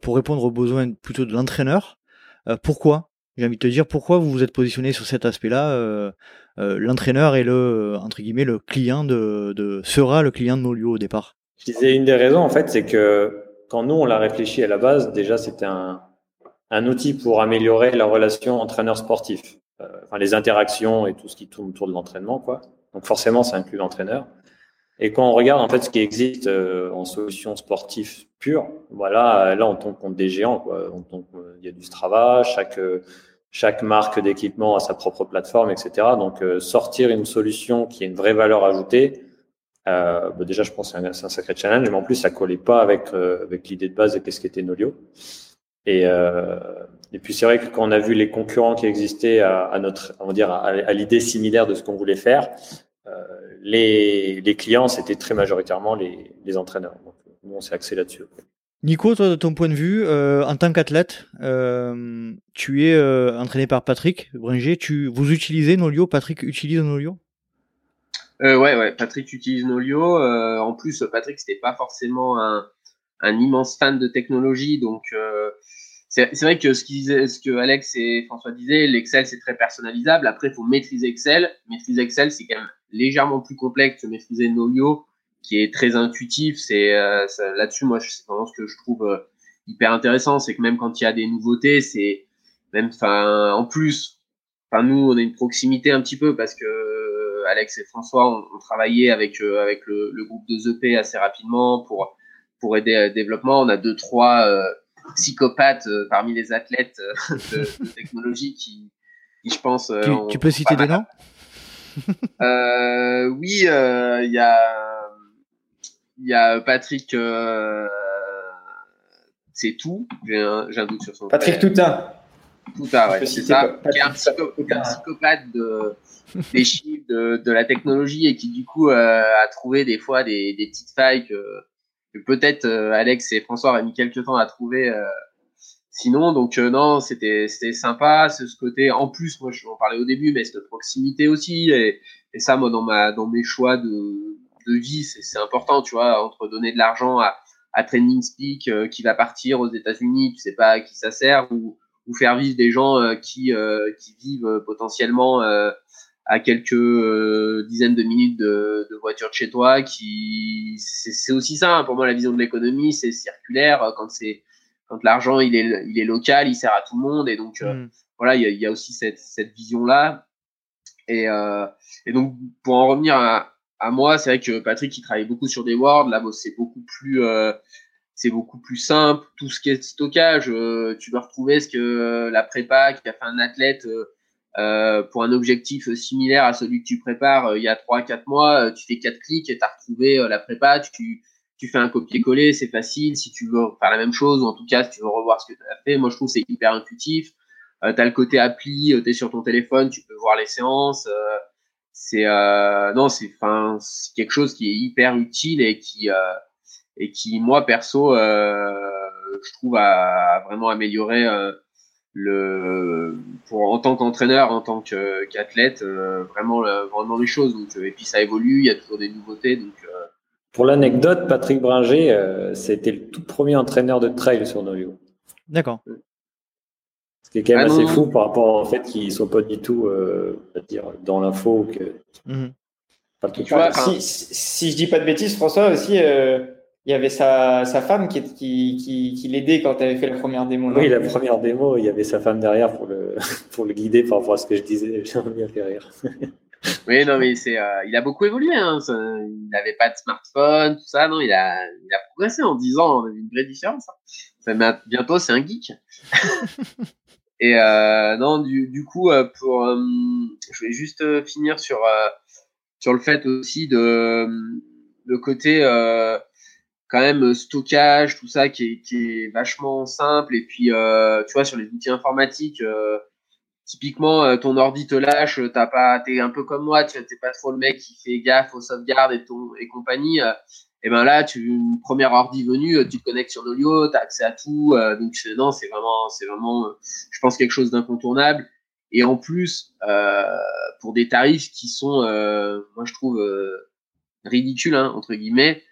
[0.00, 1.98] pour répondre aux besoins plutôt de l'entraîneur.
[2.62, 3.09] pourquoi?
[3.40, 6.12] J'ai envie de te dire pourquoi vous vous êtes positionné sur cet aspect-là euh,
[6.58, 10.98] l'entraîneur est le entre guillemets le client de, de sera le client de lieux au
[10.98, 11.36] départ?
[11.56, 14.66] Je disais une des raisons en fait, c'est que quand nous on l'a réfléchi à
[14.66, 16.02] la base, déjà c'était un,
[16.70, 19.40] un outil pour améliorer la relation entraîneur sportif,
[19.80, 22.60] euh, enfin les interactions et tout ce qui tourne autour de l'entraînement quoi.
[22.92, 24.26] Donc forcément ça inclut l'entraîneur.
[24.98, 29.54] Et quand on regarde en fait ce qui existe euh, en solution sportive pure, voilà,
[29.54, 30.90] là on tombe contre des géants quoi.
[31.58, 32.78] Il y a du Strava, chaque
[33.50, 35.90] chaque marque d'équipement a sa propre plateforme, etc.
[36.18, 39.24] Donc, euh, sortir une solution qui a une vraie valeur ajoutée,
[39.88, 42.30] euh, bah, déjà, je pense que c'est un, un, sacré challenge, mais en plus, ça
[42.30, 44.94] collait pas avec, euh, avec l'idée de base de qu'est-ce qu'était Nolio.
[45.86, 46.58] Et, euh,
[47.12, 50.14] et puis, c'est vrai que quand on a vu les concurrents qui existaient à, notre,
[50.20, 52.50] on va dire, à l'idée similaire de ce qu'on voulait faire,
[53.06, 53.10] euh,
[53.62, 56.94] les, les clients, c'était très majoritairement les, les entraîneurs.
[57.04, 58.24] Donc, nous, on s'est axé là-dessus.
[58.82, 63.38] Nico, toi, de ton point de vue, euh, en tant qu'athlète, euh, tu es euh,
[63.38, 64.78] entraîné par Patrick Bringer.
[64.78, 66.06] Tu, vous utilisez Nolio?
[66.06, 67.18] Patrick utilise Nolio?
[68.42, 68.92] Euh, Ouais, ouais.
[68.92, 70.16] Patrick utilise Nolio.
[70.16, 72.64] En plus, Patrick, c'était pas forcément un,
[73.22, 75.02] immense fan de technologie, donc
[76.08, 80.26] c'est vrai que ce, ce que Alex et François disaient, l'Excel c'est très personnalisable.
[80.26, 81.50] Après, il faut maîtriser Excel.
[81.68, 85.04] Maîtriser Excel, c'est quand même légèrement plus complexe que maîtriser Nolio
[85.42, 86.58] qui est très intuitif.
[86.58, 87.26] C'est euh,
[87.56, 89.18] là-dessus, moi, c'est vraiment ce que je trouve euh,
[89.66, 92.26] hyper intéressant, c'est que même quand il y a des nouveautés, c'est
[92.72, 94.20] même, enfin, en plus,
[94.70, 98.28] enfin nous, on a une proximité un petit peu parce que euh, Alex et François
[98.30, 102.16] ont, travaillé avec avec le, le, groupe de ZP assez rapidement pour
[102.60, 103.62] pour aider au développement.
[103.62, 104.46] On a deux trois
[105.16, 107.00] psychopathes parmi les athlètes
[107.30, 108.90] de, de, technologie qui
[109.42, 109.90] qui, je pense.
[110.04, 111.04] Tu, tu peux citer des noms?
[112.38, 114.89] Oui, il y a
[116.20, 117.16] il y a Patrick.
[119.52, 120.06] c'est tout.
[120.26, 121.28] J'ai un, un, doute sur son.
[121.28, 122.04] Patrick Toutin.
[122.76, 123.80] Toutin, ouais, c'est ça.
[123.90, 125.96] Qui est un, psychopathe de
[126.52, 130.24] des chiffres, de, de, la technologie et qui du coup euh, a trouvé des fois
[130.24, 131.42] des, des petites failles que,
[132.14, 134.88] que peut-être euh, Alex et François auraient mis quelques temps à trouver.
[134.88, 135.04] Euh,
[135.90, 138.90] sinon, donc non, c'était c'était sympa, ce, ce côté.
[138.90, 142.00] En plus, moi, je en parlais au début, mais cette proximité aussi et,
[142.32, 146.24] et ça, moi, dans ma dans mes choix de de vie, c'est important, tu vois,
[146.24, 147.36] entre donner de l'argent à
[147.72, 151.46] à Training Speak qui va partir aux États-Unis, tu sais pas à qui ça sert,
[151.52, 153.52] ou, ou faire vivre des gens qui,
[154.00, 155.40] qui vivent potentiellement
[156.30, 159.82] à quelques euh, dizaines de minutes de, de, voiture de chez toi.
[159.82, 164.44] Qui c'est aussi ça hein, pour moi la vision de l'économie, c'est circulaire quand c'est
[164.86, 167.60] quand l'argent il est il est local, il sert à tout le monde et donc
[167.62, 167.90] euh, mm.
[168.16, 170.28] voilà il y a, y a, aussi cette, cette vision là
[171.08, 171.66] et, euh,
[172.06, 175.48] et donc pour en revenir à, à moi, c'est vrai que Patrick il travaille beaucoup
[175.48, 177.52] sur des words, là c'est beaucoup plus euh,
[178.14, 179.26] c'est beaucoup plus simple.
[179.38, 180.52] Tout ce qui est stockage,
[180.98, 183.86] tu dois retrouver ce que la prépa qui a fait un athlète
[184.58, 188.22] euh, pour un objectif similaire à celui que tu prépares euh, il y a 3-4
[188.26, 191.22] mois, euh, tu fais quatre clics et tu as retrouvé la prépa, tu,
[191.56, 193.16] tu fais un copier-coller, c'est facile.
[193.16, 195.40] Si tu veux faire la même chose, ou en tout cas si tu veux revoir
[195.40, 197.30] ce que tu as fait, moi je trouve c'est hyper intuitif.
[197.84, 200.46] Euh, tu as le côté appli, tu es sur ton téléphone, tu peux voir les
[200.46, 201.08] séances.
[202.02, 202.24] C'est
[202.94, 206.08] non, c'est enfin c'est quelque chose qui est hyper utile et qui
[206.96, 211.26] et qui moi perso je trouve a, vraiment amélioré
[212.12, 213.16] le
[213.48, 217.54] pour en tant qu'entraîneur, en tant qu'athlète, euh, vraiment vraiment les choses.
[217.54, 219.56] Donc, euh, et puis ça évolue, il y a toujours des nouveautés.
[219.56, 220.06] Donc euh.
[220.52, 224.98] pour l'anecdote, Patrick Bringer, c'était le tout premier entraîneur de trail sur Nolio.
[225.48, 225.80] D'accord.
[227.30, 229.40] Ce qui est quand même ah assez fou par rapport au fait qu'ils sont pas
[229.42, 229.88] du tout,
[230.68, 231.94] dire, dans l'info que.
[232.26, 232.52] Mhm.
[234.00, 235.96] si, si, je dis pas de bêtises, François aussi
[236.86, 240.18] il y avait sa, sa femme qui, qui, qui, l'aidait quand tu avais fait la
[240.18, 240.72] première démo.
[240.74, 243.16] Oui, la première démo, il y avait sa femme derrière pour le,
[243.52, 245.04] pour le guider par rapport à ce que je disais.
[245.04, 245.90] J'ai bien fait rire.
[246.88, 248.54] oui, non, mais c'est, euh, il a beaucoup évolué.
[248.54, 248.78] Hein.
[248.88, 251.06] Il n'avait pas de smartphone, tout ça.
[251.08, 253.02] Non, il a, il a progressé en 10 ans.
[253.02, 253.86] On a vu une vraie différence.
[254.46, 254.80] Hein.
[254.86, 255.72] bientôt, c'est un geek.
[257.40, 259.76] Et euh, non, du, du coup, euh, pour, euh,
[260.52, 261.78] je vais juste finir sur,
[262.78, 264.28] sur le fait aussi de
[265.06, 265.60] le côté
[266.88, 270.36] quand même stockage, tout ça qui est, qui est vachement simple.
[270.36, 272.62] Et puis, tu vois, sur les outils informatiques,
[273.64, 277.30] typiquement, ton ordi te lâche, t'as pas, t'es un peu comme moi, tu t'es pas
[277.30, 280.20] trop le mec qui fait gaffe aux sauvegardes et compagnie.
[280.82, 284.24] Et ben là, tu une première ordi venue, tu te connectes sur Nolio, t'as accès
[284.24, 284.74] à tout.
[284.98, 286.68] donc non, c'est vraiment, c'est vraiment,
[287.10, 288.48] je pense quelque chose d'incontournable.
[288.92, 289.74] Et en plus,
[290.80, 292.02] pour des tarifs qui sont,
[292.76, 293.22] moi je trouve
[294.24, 295.62] ridicules hein, entre guillemets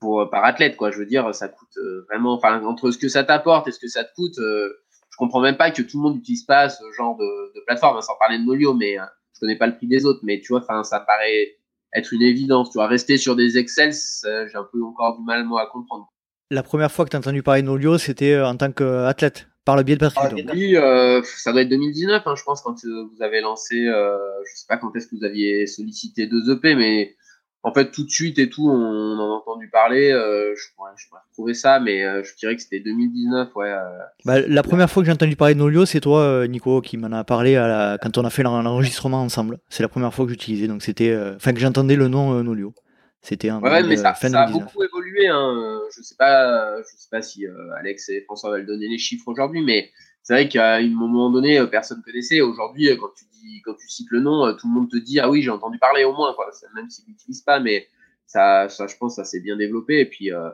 [0.00, 0.90] pour par athlète quoi.
[0.90, 3.78] Je veux dire, ça coûte euh, vraiment, enfin entre ce que ça t'apporte et ce
[3.78, 6.68] que ça te coûte, euh, je comprends même pas que tout le monde n'utilise pas
[6.68, 7.98] ce genre de, de plateforme.
[7.98, 10.40] Hein, sans parler de Molio, mais euh, je connais pas le prix des autres, mais
[10.40, 11.58] tu vois, enfin ça paraît
[11.94, 12.70] être une évidence.
[12.70, 16.08] Tu vois, rester sur des Excel, j'ai un peu encore du mal moi à comprendre.
[16.50, 19.76] La première fois que tu as entendu parler de Nolio, c'était en tant qu'athlète, par
[19.76, 20.46] le biais de Patrick.
[20.48, 24.16] Ah, oui, euh, ça doit être 2019, hein, je pense, quand vous avez lancé, euh,
[24.44, 27.14] je sais pas quand est-ce que vous aviez sollicité deux EP, mais
[27.62, 30.10] en fait, tout de suite et tout, on, en a entendu parler.
[30.10, 33.54] Euh, je, pourrais, je pourrais retrouver ça, mais euh, je dirais que c'était 2019.
[33.54, 33.82] Ouais, euh.
[34.24, 37.12] bah, la première fois que j'ai entendu parler de Nolio, c'est toi, Nico, qui m'en
[37.12, 37.98] a parlé à la...
[38.00, 39.58] quand on a fait l'enregistrement ensemble.
[39.68, 42.72] C'est la première fois que j'utilisais, donc c'était, enfin que j'entendais le nom Nolio.
[43.22, 43.60] C'était un.
[43.60, 45.28] Ouais, mais ça, ça a beaucoup évolué.
[45.28, 45.80] Hein.
[45.94, 47.44] Je sais pas, je sais pas si
[47.78, 49.90] Alex et François veulent donner les chiffres aujourd'hui, mais
[50.22, 52.40] c'est vrai qu'à un moment donné, personne connaissait.
[52.40, 53.24] Aujourd'hui, quand tu
[53.64, 55.78] quand tu cites le nom, euh, tout le monde te dit ah oui j'ai entendu
[55.78, 56.50] parler au moins quoi.
[56.74, 57.88] Même s'ils l'utilisent pas, mais
[58.26, 60.50] ça, ça je pense ça s'est bien développé et puis euh,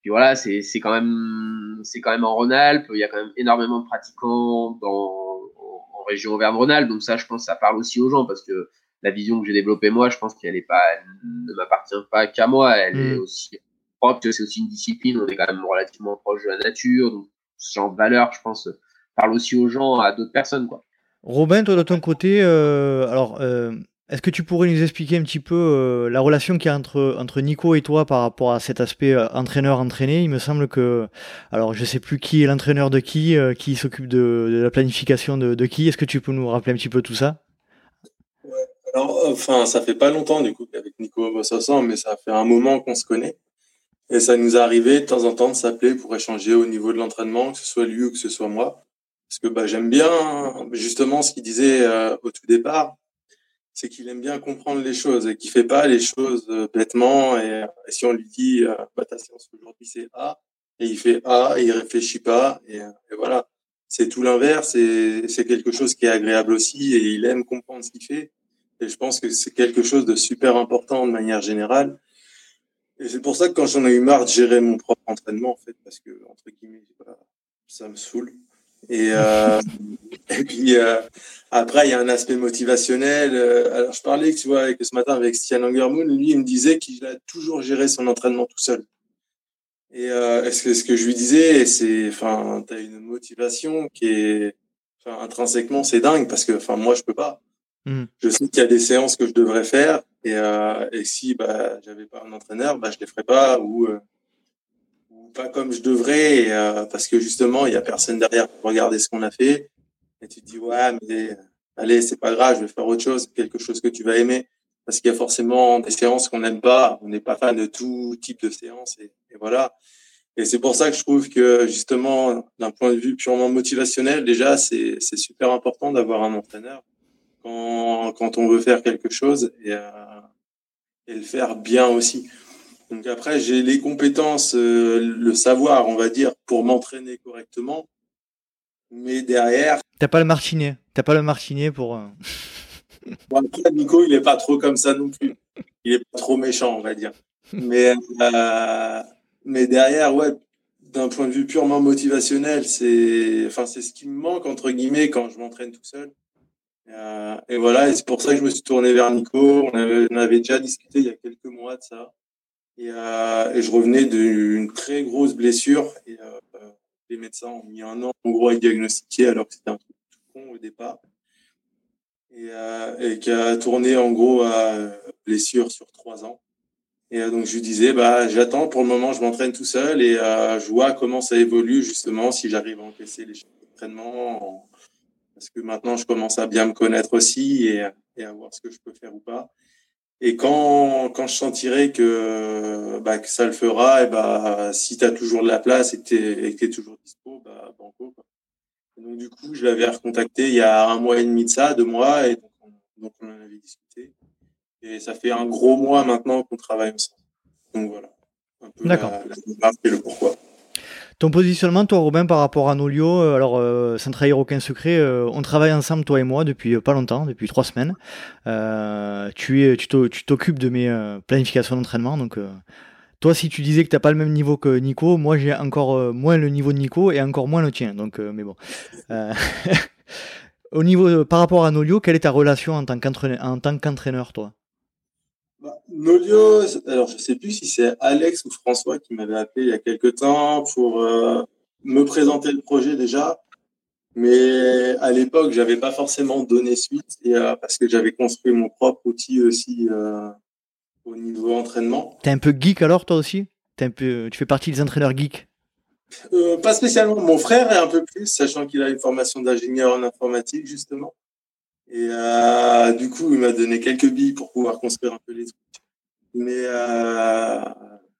[0.00, 2.86] puis voilà c'est c'est quand même c'est quand même en Rhône-Alpes.
[2.92, 5.20] Il y a quand même énormément de pratiquants dans
[5.56, 8.70] en, région Auvergne-Rhône-Alpes donc ça je pense ça parle aussi aux gens parce que
[9.02, 11.04] la vision que j'ai développée moi je pense qu'elle est pas elle
[11.46, 13.20] ne m'appartient pas qu'à moi elle est mm.
[13.20, 13.58] aussi
[14.00, 17.28] propre c'est aussi une discipline on est quand même relativement proche de la nature donc
[17.56, 18.68] ce genre de valeur je pense
[19.14, 20.84] parle aussi aux gens à d'autres personnes quoi
[21.22, 23.72] Robin, toi de ton côté, euh, alors euh,
[24.08, 26.76] est-ce que tu pourrais nous expliquer un petit peu euh, la relation qu'il y a
[26.76, 31.06] entre, entre Nico et toi par rapport à cet aspect entraîneur-entraîné Il me semble que,
[31.52, 35.66] alors je sais plus qui est l'entraîneur de qui, qui s'occupe de, la planification de,
[35.66, 35.86] qui.
[35.86, 37.44] Est-ce que tu peux nous rappeler un petit peu tout ça?
[38.94, 42.16] Alors, enfin, ça fait pas longtemps du coup qu'avec Nico on bosse ensemble, mais ça
[42.22, 43.38] fait un moment qu'on se connaît.
[44.10, 46.92] Et ça nous est arrivé de temps en temps de s'appeler pour échanger au niveau
[46.92, 48.84] de l'entraînement, que ce soit lui ou que ce soit moi
[49.32, 50.10] parce que bah, j'aime bien
[50.72, 51.86] justement ce qu'il disait
[52.22, 52.96] au tout départ,
[53.72, 57.38] c'est qu'il aime bien comprendre les choses et qu'il fait pas les choses bêtement.
[57.38, 58.62] Et, si on lui dit,
[58.94, 60.38] bah, ta séance aujourd'hui c'est A,
[60.78, 63.48] et il fait A, et il réfléchit pas, et, et voilà.
[63.88, 67.82] C'est tout l'inverse, et c'est quelque chose qui est agréable aussi, et il aime comprendre
[67.82, 68.32] ce qu'il fait.
[68.80, 71.98] Et je pense que c'est quelque chose de super important de manière générale.
[72.98, 75.52] Et c'est pour ça que quand j'en ai eu marre de gérer mon propre entraînement,
[75.52, 76.84] en fait, parce que, entre guillemets,
[77.66, 78.34] ça me saoule.
[78.88, 79.60] Et, euh,
[80.30, 81.00] et puis, euh,
[81.50, 83.34] après, il y a un aspect motivationnel.
[83.34, 86.44] Euh, alors, je parlais, tu vois, avec, ce matin avec Stian Angermoon, lui, il me
[86.44, 88.84] disait qu'il a toujours géré son entraînement tout seul.
[89.92, 93.88] Et euh, ce, que, ce que je lui disais, c'est, enfin, tu as une motivation
[93.88, 94.56] qui est,
[95.04, 97.42] enfin, intrinsèquement, c'est dingue parce que, enfin, moi, je peux pas.
[97.84, 98.04] Hmm.
[98.22, 101.34] Je sais qu'il y a des séances que je devrais faire et, euh, et si
[101.34, 103.98] bah, j'avais pas un entraîneur, bah, je les ferais pas ou, euh,
[105.32, 108.98] pas comme je devrais euh, parce que justement il y a personne derrière pour regarder
[108.98, 109.70] ce qu'on a fait
[110.20, 111.36] et tu te dis ouais mais
[111.76, 114.46] allez c'est pas grave, je vais faire autre chose, quelque chose que tu vas aimer
[114.84, 117.66] parce qu'il y a forcément des séances qu'on n'aime pas, on n'est pas fan de
[117.66, 119.74] tout type de séances et, voilà.
[120.36, 124.24] Et c'est pour ça que je trouve que justement, d'un point de vue purement motivationnel,
[124.24, 126.82] déjà, c'est super important d'avoir un entraîneur
[127.42, 130.20] quand, quand on veut faire quelque chose et, euh,
[131.06, 132.30] et le faire bien aussi.
[132.92, 137.88] Donc après, j'ai les compétences, euh, le savoir, on va dire, pour m'entraîner correctement.
[138.90, 139.80] Mais derrière.
[139.98, 140.76] T'as pas le martinet.
[140.92, 141.96] T'as pas le martinet pour.
[141.96, 142.06] Euh,
[143.30, 145.34] bon, après, Nico, il est pas trop comme ça non plus.
[145.84, 147.12] Il est pas trop méchant, on va dire.
[147.54, 149.02] Mais, euh,
[149.46, 150.34] mais derrière, ouais,
[150.80, 155.30] d'un point de vue purement motivationnel, c'est, enfin, ce qui me manque entre guillemets quand
[155.30, 156.12] je m'entraîne tout seul.
[156.90, 159.70] Euh, et voilà, et c'est pour ça que je me suis tourné vers Nico.
[159.72, 162.12] On avait, on avait déjà discuté il y a quelques mois de ça.
[162.78, 165.92] Et, euh, et je revenais d'une très grosse blessure.
[166.06, 166.70] Et euh,
[167.10, 169.96] les médecins ont mis un an en gros à diagnostiquer alors que c'était un truc
[170.10, 170.98] tout con au départ.
[172.30, 174.74] Et, euh, qui a tourné en gros à
[175.26, 176.40] blessure sur trois ans.
[177.10, 180.14] Et donc je lui disais, bah j'attends pour le moment, je m'entraîne tout seul et
[180.14, 183.34] je vois comment ça évolue justement si j'arrive à encaisser les
[183.74, 184.66] entraînements
[185.42, 188.70] parce que maintenant je commence à bien me connaître aussi et, à voir ce que
[188.70, 189.50] je peux faire ou pas.
[190.24, 195.04] Et quand, quand je sentirai que, bah, que ça le fera, et bah, si tu
[195.04, 198.12] as toujours de la place et que tu es, toujours dispo, bah, banco.
[198.14, 198.24] Quoi.
[198.98, 201.74] donc du coup, je l'avais recontacté il y a un mois et demi de ça,
[201.74, 204.12] deux mois, et donc on, donc on en avait discuté.
[204.82, 207.22] Et ça fait un gros mois maintenant qu'on travaille ensemble.
[207.74, 208.14] Donc voilà,
[208.60, 210.36] un peu la, la démarche et le pourquoi.
[211.22, 214.98] Ton positionnement, toi, Robin, par rapport à Nolio, euh, alors euh, sans trahir aucun secret,
[214.98, 217.94] euh, on travaille ensemble, toi et moi, depuis pas longtemps, depuis trois semaines.
[219.36, 222.40] tu tu t'occupes de mes planifications d'entraînement, donc
[223.20, 226.12] toi, si tu disais que t'as pas le même niveau que Nico, moi j'ai encore
[226.12, 227.94] moins le niveau de Nico et encore moins le tien.
[227.94, 228.56] Donc, mais bon.
[230.72, 234.54] Au niveau, par rapport à Nolio, quelle est ta relation en tant qu'entraîneur, toi?
[235.88, 239.72] Nolio, alors je sais plus si c'est Alex ou François qui m'avait appelé il y
[239.72, 241.42] a quelques temps pour euh,
[241.84, 243.40] me présenter le projet déjà.
[244.14, 248.68] Mais à l'époque, j'avais pas forcément donné suite et, euh, parce que j'avais construit mon
[248.68, 250.28] propre outil aussi euh,
[251.04, 252.18] au niveau entraînement.
[252.22, 253.46] T'es un peu geek alors toi aussi?
[253.80, 255.48] Un peu, Tu fais partie des entraîneurs geeks?
[256.62, 257.16] Pas spécialement.
[257.20, 261.14] Mon frère est un peu plus, sachant qu'il a une formation d'ingénieur en informatique justement.
[261.92, 265.44] Et euh, du coup, il m'a donné quelques billes pour pouvoir construire un peu les
[265.44, 265.56] trucs.
[266.34, 267.60] Mais euh,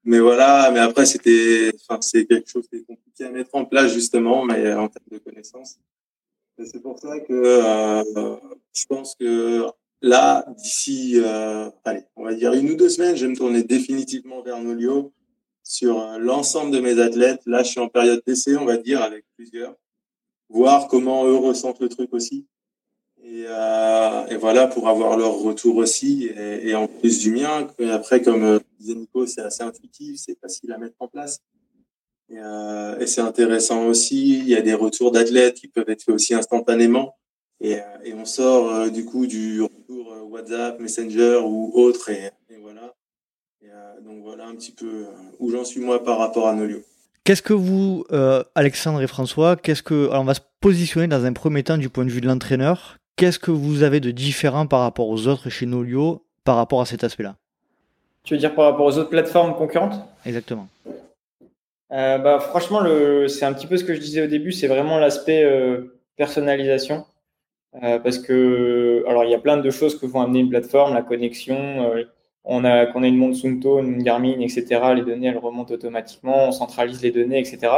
[0.04, 3.64] mais voilà, mais après c'était, enfin c'est quelque chose qui est compliqué à mettre en
[3.64, 5.78] place justement, mais en termes de connaissances.
[6.58, 8.36] C'est pour ça que euh,
[8.74, 9.66] je pense que
[10.00, 13.62] là, d'ici, euh, allez, on va dire une ou deux semaines, je vais me tourner
[13.62, 15.12] définitivement vers Nolio
[15.62, 17.42] sur euh, l'ensemble de mes athlètes.
[17.46, 19.74] Là, je suis en période d'essai, on va dire, avec plusieurs,
[20.48, 22.46] voir comment eux ressentent le truc aussi.
[23.24, 27.68] Et, euh, et, voilà, pour avoir leur retour aussi, et, en plus du mien.
[27.90, 31.38] Après, comme euh, disait Nico, c'est assez intuitif, c'est facile à mettre en place.
[32.28, 34.38] Et, euh, et c'est intéressant aussi.
[34.38, 37.16] Il y a des retours d'athlètes qui peuvent être faits aussi instantanément.
[37.60, 37.78] Et,
[38.12, 42.10] on sort du coup du retour WhatsApp, Messenger ou autre.
[42.10, 42.30] Et,
[42.60, 42.92] voilà.
[44.04, 45.06] donc voilà un petit peu
[45.38, 46.80] où j'en suis moi par rapport à Nolio.
[47.22, 48.04] Qu'est-ce que vous,
[48.56, 51.88] Alexandre et François, qu'est-ce que, alors on va se positionner dans un premier temps du
[51.88, 55.50] point de vue de l'entraîneur qu'est-ce que vous avez de différent par rapport aux autres
[55.50, 57.36] chez Nolio par rapport à cet aspect-là?
[58.24, 59.98] Tu veux dire par rapport aux autres plateformes concurrentes?
[60.24, 60.68] Exactement.
[61.92, 64.68] Euh, bah, franchement, le, c'est un petit peu ce que je disais au début, c'est
[64.68, 67.04] vraiment l'aspect euh, personnalisation.
[67.82, 70.94] Euh, parce que, alors, il y a plein de choses que vont amener une plateforme,
[70.94, 71.90] la connexion.
[72.44, 74.80] on a, qu'on a une Monsunto, une Garmin, etc.
[74.94, 76.48] Les données, elles remontent automatiquement.
[76.48, 77.72] On centralise les données, etc.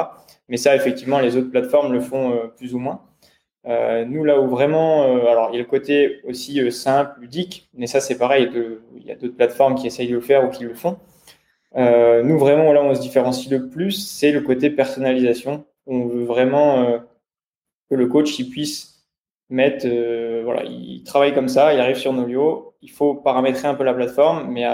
[0.48, 3.02] Mais ça, effectivement, les autres plateformes le font plus ou moins.
[3.66, 7.20] Euh, nous, là où vraiment, euh, alors il y a le côté aussi euh, simple,
[7.20, 8.50] ludique, mais ça c'est pareil,
[8.96, 10.98] il y a d'autres plateformes qui essayent de le faire ou qui le font.
[11.76, 15.64] nous, vraiment, là où on se différencie le plus, c'est le côté personnalisation.
[15.86, 17.00] On veut vraiment
[17.90, 19.06] que le coach il puisse
[19.50, 19.86] mettre,
[20.44, 23.94] voilà, il travaille comme ça, il arrive sur Nolio, il faut paramétrer un peu la
[23.94, 24.64] plateforme, mais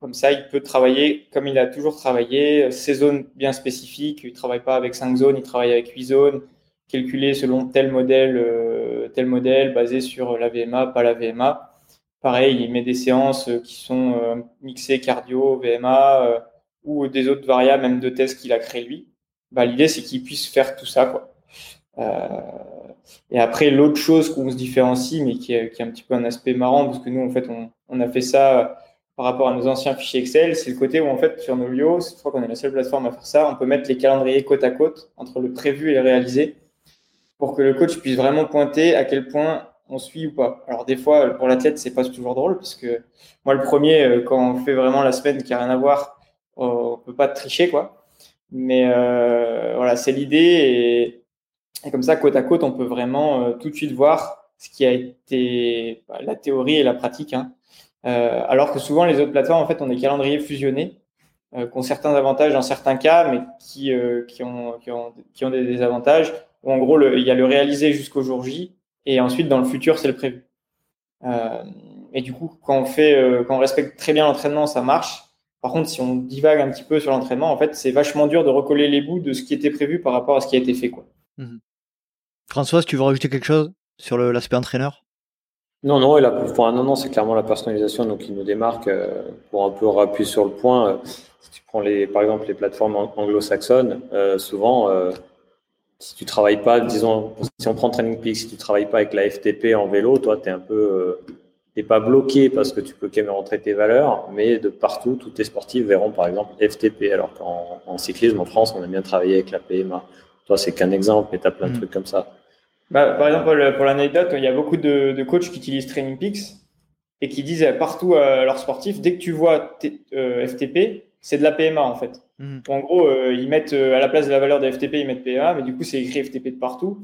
[0.00, 4.30] comme ça, il peut travailler comme il a toujours travaillé, ses zones bien spécifiques, il
[4.30, 6.42] ne travaille pas avec cinq zones, il travaille avec huit zones
[6.88, 11.72] calculé selon tel modèle, euh, tel modèle basé sur la VMA, pas la VMA.
[12.20, 16.40] Pareil, il met des séances qui sont euh, mixées cardio, VMA euh,
[16.84, 19.08] ou des autres variables, même de tests qu'il a créé lui.
[19.52, 21.06] Bah, L'idée, c'est qu'il puisse faire tout ça.
[21.06, 21.32] Quoi.
[23.30, 26.14] et après, l'autre chose qu'on se différencie, mais qui est, qui est, un petit peu
[26.14, 28.78] un aspect marrant, parce que nous, en fait, on, on a fait ça
[29.16, 31.68] par rapport à nos anciens fichiers Excel, c'est le côté où, en fait, sur nos
[31.68, 33.96] lios, cette fois qu'on est la seule plateforme à faire ça, on peut mettre les
[33.96, 36.56] calendriers côte à côte entre le prévu et le réalisé
[37.38, 40.64] pour que le coach puisse vraiment pointer à quel point on suit ou pas.
[40.68, 43.02] Alors des fois, pour l'athlète, c'est pas toujours drôle parce que
[43.44, 46.20] moi, le premier, euh, quand on fait vraiment la semaine qui a rien à voir,
[46.56, 48.06] on peut pas tricher quoi.
[48.50, 51.22] Mais euh, voilà, c'est l'idée
[51.84, 54.70] et, comme ça, côte à côte, on peut vraiment euh, tout de suite voir ce
[54.70, 57.34] qui a été bah, la théorie et la pratique.
[57.34, 57.52] Hein.
[58.04, 61.00] alors que souvent, les autres plateformes, en fait, ont des calendriers fusionnés
[61.54, 63.92] qui ont certains avantages dans certains cas, mais qui,
[64.28, 66.32] qui, ont, qui, ont, qui ont des désavantages
[66.70, 69.98] en gros, il y a le réalisé jusqu'au jour J, et ensuite dans le futur,
[69.98, 70.46] c'est le prévu.
[71.24, 71.62] Euh,
[72.12, 75.22] et du coup, quand on fait, euh, quand on respecte très bien l'entraînement, ça marche.
[75.60, 78.44] Par contre, si on divague un petit peu sur l'entraînement, en fait, c'est vachement dur
[78.44, 80.58] de recoller les bouts de ce qui était prévu par rapport à ce qui a
[80.58, 81.04] été fait, quoi.
[81.38, 81.60] Mhm.
[82.48, 85.04] François, tu veux rajouter quelque chose sur l'aspect entraîneur?
[85.82, 88.88] Non, non, et là, pour non, non, c'est clairement la personnalisation donc, qui nous démarque.
[88.88, 92.54] Euh, pour un peu appuyer sur le point, si tu prends les, par exemple les
[92.54, 94.00] plateformes anglo-saxonnes,
[94.38, 94.88] souvent,
[95.98, 99.14] si tu travailles pas, disons, si on prend Training Peaks, si tu travailles pas avec
[99.14, 101.34] la FTP en vélo, toi, tu es un peu, euh,
[101.74, 105.16] t'es pas bloqué parce que tu peux quand même rentrer tes valeurs, mais de partout,
[105.16, 109.02] tous tes sportifs verront par exemple FTP, alors qu'en cyclisme en France, on aime bien
[109.02, 110.04] travailler avec la PMA.
[110.46, 111.78] Toi, c'est qu'un exemple, mais tu as plein de mm.
[111.78, 112.30] trucs comme ça.
[112.90, 116.18] Bah, par exemple, pour l'anecdote, il y a beaucoup de, de, coachs qui utilisent Training
[116.18, 116.56] Peaks
[117.20, 119.76] et qui disent partout à leurs sportifs, dès que tu vois
[120.12, 122.22] euh, FTP, c'est de la PMA en fait.
[122.38, 122.62] Mhm.
[122.68, 125.08] En gros, euh, ils mettent euh, à la place de la valeur de FTP, ils
[125.08, 127.00] mettent PMA, mais du coup, c'est écrit FTP de partout.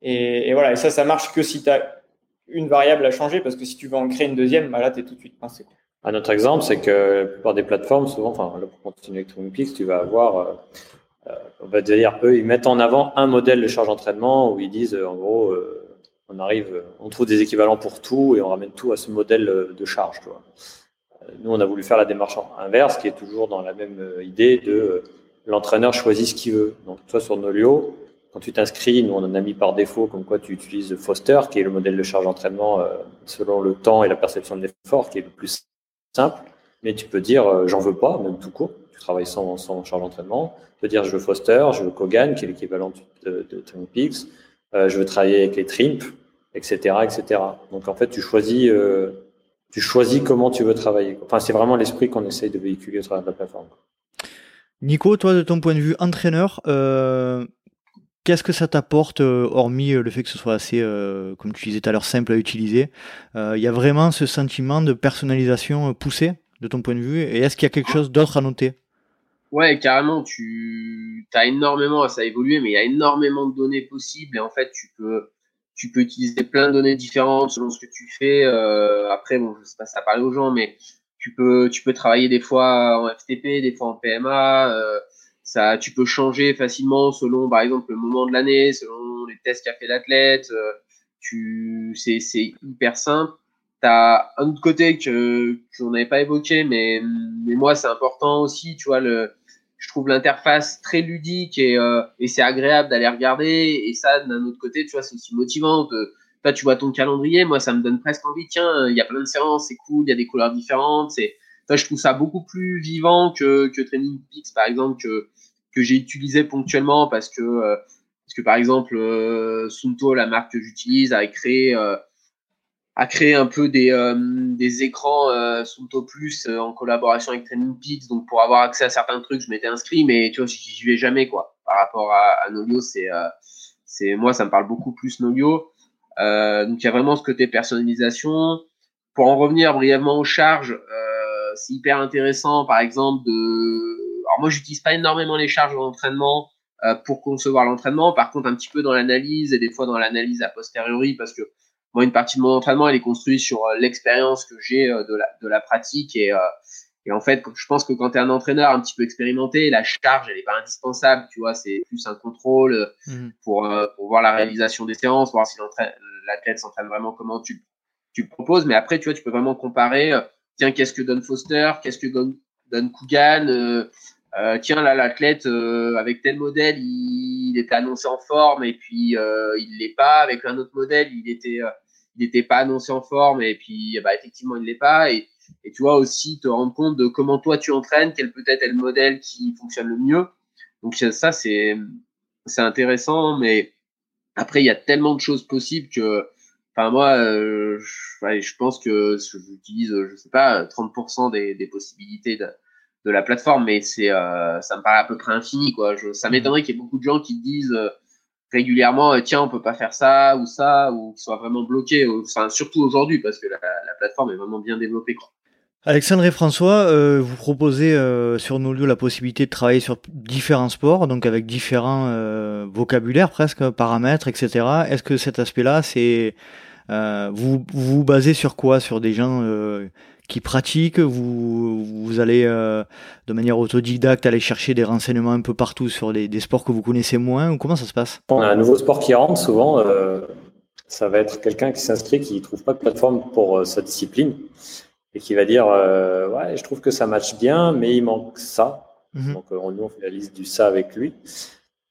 [0.00, 2.00] Et, voilà, et ça, ça marche que si tu as
[2.46, 4.92] une variable à changer, parce que si tu veux en créer une deuxième, bah là,
[4.92, 5.66] tu es tout de suite pincé.
[6.04, 9.84] Un autre exemple, c'est que la plupart des plateformes, souvent, enfin, pour continuer avec tu
[9.84, 10.60] vas avoir,
[11.26, 14.60] euh, on va dire, eux, ils mettent en avant un modèle de charge d'entraînement où
[14.60, 15.52] ils disent, en gros,
[16.28, 19.46] on arrive, on trouve des équivalents pour tout et on ramène tout à ce modèle
[19.76, 20.20] de charge.
[20.20, 20.42] Tu vois.
[21.42, 24.22] Nous, on a voulu faire la démarche inverse, qui est toujours dans la même euh,
[24.22, 25.02] idée de euh,
[25.46, 26.74] l'entraîneur choisit ce qu'il veut.
[26.86, 27.96] Donc, toi, sur Nolio,
[28.32, 31.40] quand tu t'inscris, nous, on en a mis par défaut comme quoi tu utilises Foster,
[31.50, 32.94] qui est le modèle de charge d'entraînement euh,
[33.26, 35.66] selon le temps et la perception de l'effort, qui est le plus
[36.14, 36.40] simple.
[36.82, 38.70] Mais tu peux dire, j'en veux pas, même tout court.
[38.92, 40.54] Tu travailles sans, sans charge d'entraînement.
[40.76, 42.92] Tu peux dire, je veux Foster, je veux Kogan, qui est l'équivalent
[43.24, 44.26] de, de, Peaks.
[44.74, 46.02] je veux travailler avec les Trimp,
[46.54, 47.40] etc., etc.
[47.72, 48.70] Donc, en fait, tu choisis
[49.74, 51.18] tu choisis comment tu veux travailler.
[51.24, 53.66] Enfin, c'est vraiment l'esprit qu'on essaye de véhiculer sur la plateforme.
[54.82, 57.44] Nico, toi, de ton point de vue entraîneur, euh,
[58.22, 60.80] qu'est-ce que ça t'apporte, euh, hormis euh, le fait que ce soit assez,
[61.38, 62.92] comme tu disais tout à l'heure, simple à utiliser
[63.34, 67.38] Il y a vraiment ce sentiment de personnalisation poussé, de ton point de vue, et
[67.38, 68.74] est-ce qu'il y a quelque chose d'autre à noter?
[69.50, 73.82] Ouais, carrément, tu as énormément, ça a évolué, mais il y a énormément de données
[73.82, 75.30] possibles, et en fait, tu peux
[75.74, 78.44] tu peux utiliser plein de données différentes selon ce que tu fais.
[78.44, 80.76] Euh, après, bon, je sais pas si ça parle aux gens, mais
[81.18, 84.72] tu peux, tu peux travailler des fois en FTP, des fois en PMA.
[84.72, 85.00] Euh,
[85.42, 89.64] ça, tu peux changer facilement selon, par exemple, le moment de l'année, selon les tests
[89.64, 90.48] qu'a fait l'athlète.
[90.50, 90.72] Euh,
[91.20, 93.32] tu, c'est, c'est hyper simple.
[93.80, 97.02] T'as un autre côté que qu'on n'avait pas évoqué, mais
[97.44, 98.76] mais moi c'est important aussi.
[98.76, 99.34] Tu vois le
[99.84, 103.82] je trouve l'interface très ludique et, euh, et c'est agréable d'aller regarder.
[103.84, 105.86] Et ça, d'un autre côté, tu vois, c'est aussi motivant.
[106.42, 108.46] Toi, tu vois ton calendrier, moi, ça me donne presque envie.
[108.48, 111.12] Tiens, il y a plein de séances, c'est cool, il y a des couleurs différentes.
[111.66, 115.28] Toi, je trouve ça beaucoup plus vivant que, que Training Peaks, par exemple, que,
[115.74, 120.52] que j'ai utilisé ponctuellement parce que, euh, parce que par exemple, euh, Sunto, la marque
[120.52, 121.96] que j'utilise, a créé euh,
[122.96, 127.44] à créer un peu des, euh, des écrans euh, Sunto Plus euh, en collaboration avec
[127.44, 128.08] Training Peaks.
[128.08, 130.96] Donc, pour avoir accès à certains trucs, je m'étais inscrit, mais tu vois, j'y vais
[130.96, 131.56] jamais, quoi.
[131.66, 133.28] Par rapport à, à Nolio, c'est, euh,
[133.84, 135.72] c'est, moi, ça me parle beaucoup plus Nolio.
[136.18, 138.60] donc, il y a vraiment ce côté personnalisation.
[139.14, 140.78] Pour en revenir brièvement aux charges,
[141.56, 143.30] c'est hyper intéressant, par exemple, de,
[144.26, 146.50] alors moi, j'utilise pas énormément les charges d'entraînement.
[147.06, 148.12] pour concevoir l'entraînement.
[148.12, 151.32] Par contre, un petit peu dans l'analyse et des fois dans l'analyse a posteriori, parce
[151.32, 151.42] que
[151.94, 155.26] moi, une partie de mon entraînement, elle est construite sur l'expérience que j'ai de, la,
[155.40, 156.32] de la pratique et
[157.06, 159.68] et en fait, je pense que quand tu es un entraîneur un petit peu expérimenté,
[159.68, 163.28] la charge, elle n'est pas indispensable, tu vois, c'est plus un contrôle mmh.
[163.42, 165.58] pour, pour voir la réalisation des séances, voir si
[166.26, 167.62] l'athlète s'entraîne vraiment comment tu,
[168.14, 168.64] tu proposes.
[168.64, 170.20] Mais après, tu vois, tu peux vraiment comparer, euh,
[170.56, 172.38] tiens, qu'est-ce que donne Foster, qu'est-ce que donne,
[172.70, 173.84] donne euh,
[174.38, 179.10] euh, tiens, là, l'athlète, avec tel modèle, il, il, était annoncé en forme et puis
[179.10, 180.22] il l'est pas.
[180.22, 181.60] Avec un autre modèle, il était,
[182.16, 185.12] il n'était pas annoncé en forme et puis, bah, effectivement, il l'est pas.
[185.12, 185.28] Et,
[185.64, 188.68] et tu vois aussi te rendre compte de comment toi tu entraînes, quel peut-être est
[188.68, 190.26] le modèle qui fonctionne le mieux.
[190.82, 191.76] Donc ça, c'est
[192.46, 193.74] c'est intéressant, mais
[194.36, 196.26] après, il y a tellement de choses possibles que,
[196.76, 202.36] enfin moi, euh, je, je, pense que j'utilise, je sais pas, 30% des, des possibilités
[202.36, 202.46] de,
[203.04, 205.96] de, la plateforme, mais c'est, euh, ça me paraît à peu près infini, quoi.
[205.96, 207.88] Je, ça m'étonnerait qu'il y ait beaucoup de gens qui disent euh,
[208.54, 212.06] régulièrement, tiens, on peut pas faire ça ou ça, ou qu'ils soient vraiment bloqués.
[212.06, 215.16] Enfin, surtout aujourd'hui, parce que la, la, plateforme est vraiment bien développée.
[215.86, 220.70] Alexandre et François, euh, vous proposez euh, sur Nolio la possibilité de travailler sur différents
[220.70, 224.64] sports, donc avec différents euh, vocabulaires presque, paramètres, etc.
[224.88, 226.34] Est-ce que cet aspect-là, c'est
[226.88, 228.80] vous, vous basez sur quoi?
[228.80, 229.42] Sur des gens
[230.28, 230.98] qui pratiquent?
[230.98, 236.28] Vous, vous allez de manière autodidacte aller chercher des renseignements un peu partout sur des,
[236.28, 238.20] des sports que vous connaissez moins ou comment ça se passe?
[238.30, 239.82] On a un nouveau sport qui rentre souvent.
[240.86, 244.34] ça va être quelqu'un qui s'inscrit qui trouve pas de plateforme pour sa discipline
[245.14, 248.38] et qui va dire euh, ouais je trouve que ça matche bien mais il manque
[248.38, 249.34] ça mhm.
[249.34, 251.14] donc euh, nous on fait la liste du ça avec lui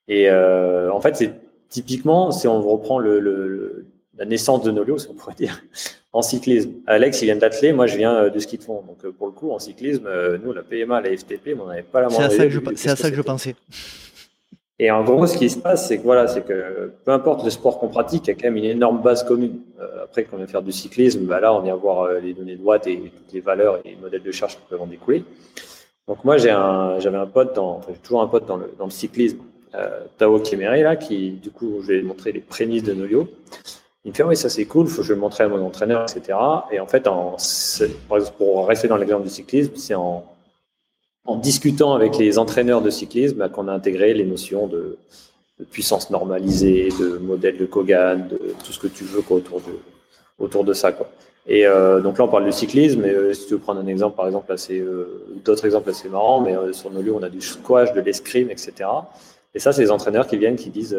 [0.07, 1.33] et euh, en fait c'est
[1.69, 3.87] typiquement si on reprend le,
[4.17, 5.61] la naissance de Nolio si on pourrait dire
[6.11, 9.27] en cyclisme Alex il vient d'atteler moi je viens du ski de fond donc pour
[9.27, 10.07] le coup en cyclisme
[10.43, 13.21] nous la PMA la FTP on n'avait pas la moindre c'est à ça que je
[13.21, 13.55] pensais
[14.79, 17.51] et en gros, ce qui se passe, c'est que voilà, c'est que peu importe le
[17.51, 19.59] sport qu'on pratique, il y a quand même une énorme base commune.
[19.79, 22.33] Euh, après, quand on vient faire du cyclisme, bah là, on vient voir euh, les
[22.33, 24.87] données de watts et toutes les valeurs et les modèles de charge qui peuvent en
[24.87, 25.23] découler.
[26.07, 28.73] Donc moi, j'ai un, j'avais un pote dans, enfin, j'ai toujours un pote dans le,
[28.77, 29.37] dans le cyclisme,
[29.75, 33.29] euh, Tao Kéméré, là, qui, du coup, je vais montrer les prémices de Nolio.
[34.05, 36.03] Il me fait, oui, ça c'est cool, faut que je le montre à mon entraîneur,
[36.03, 36.37] etc.
[36.71, 37.37] Et en fait, en,
[38.37, 40.25] pour rester dans l'exemple du cyclisme, c'est en
[41.25, 44.97] en discutant avec les entraîneurs de cyclisme bah, qu'on a intégré les notions de,
[45.71, 49.79] puissance normalisée, de modèle de Kogan, de tout ce que tu veux autour, de,
[50.37, 50.91] autour de ça.
[50.91, 51.09] Quoi.
[51.47, 53.87] Et euh, donc là, on parle de cyclisme, mais euh, si tu veux prendre un
[53.87, 55.05] exemple, par exemple, euh,
[55.45, 58.73] d'autres exemples assez marrants, mais sur nos lieux, on a du squash, de l'escrime, etc.
[59.55, 60.97] Et ça, c'est les entraîneurs qui viennent, qui disent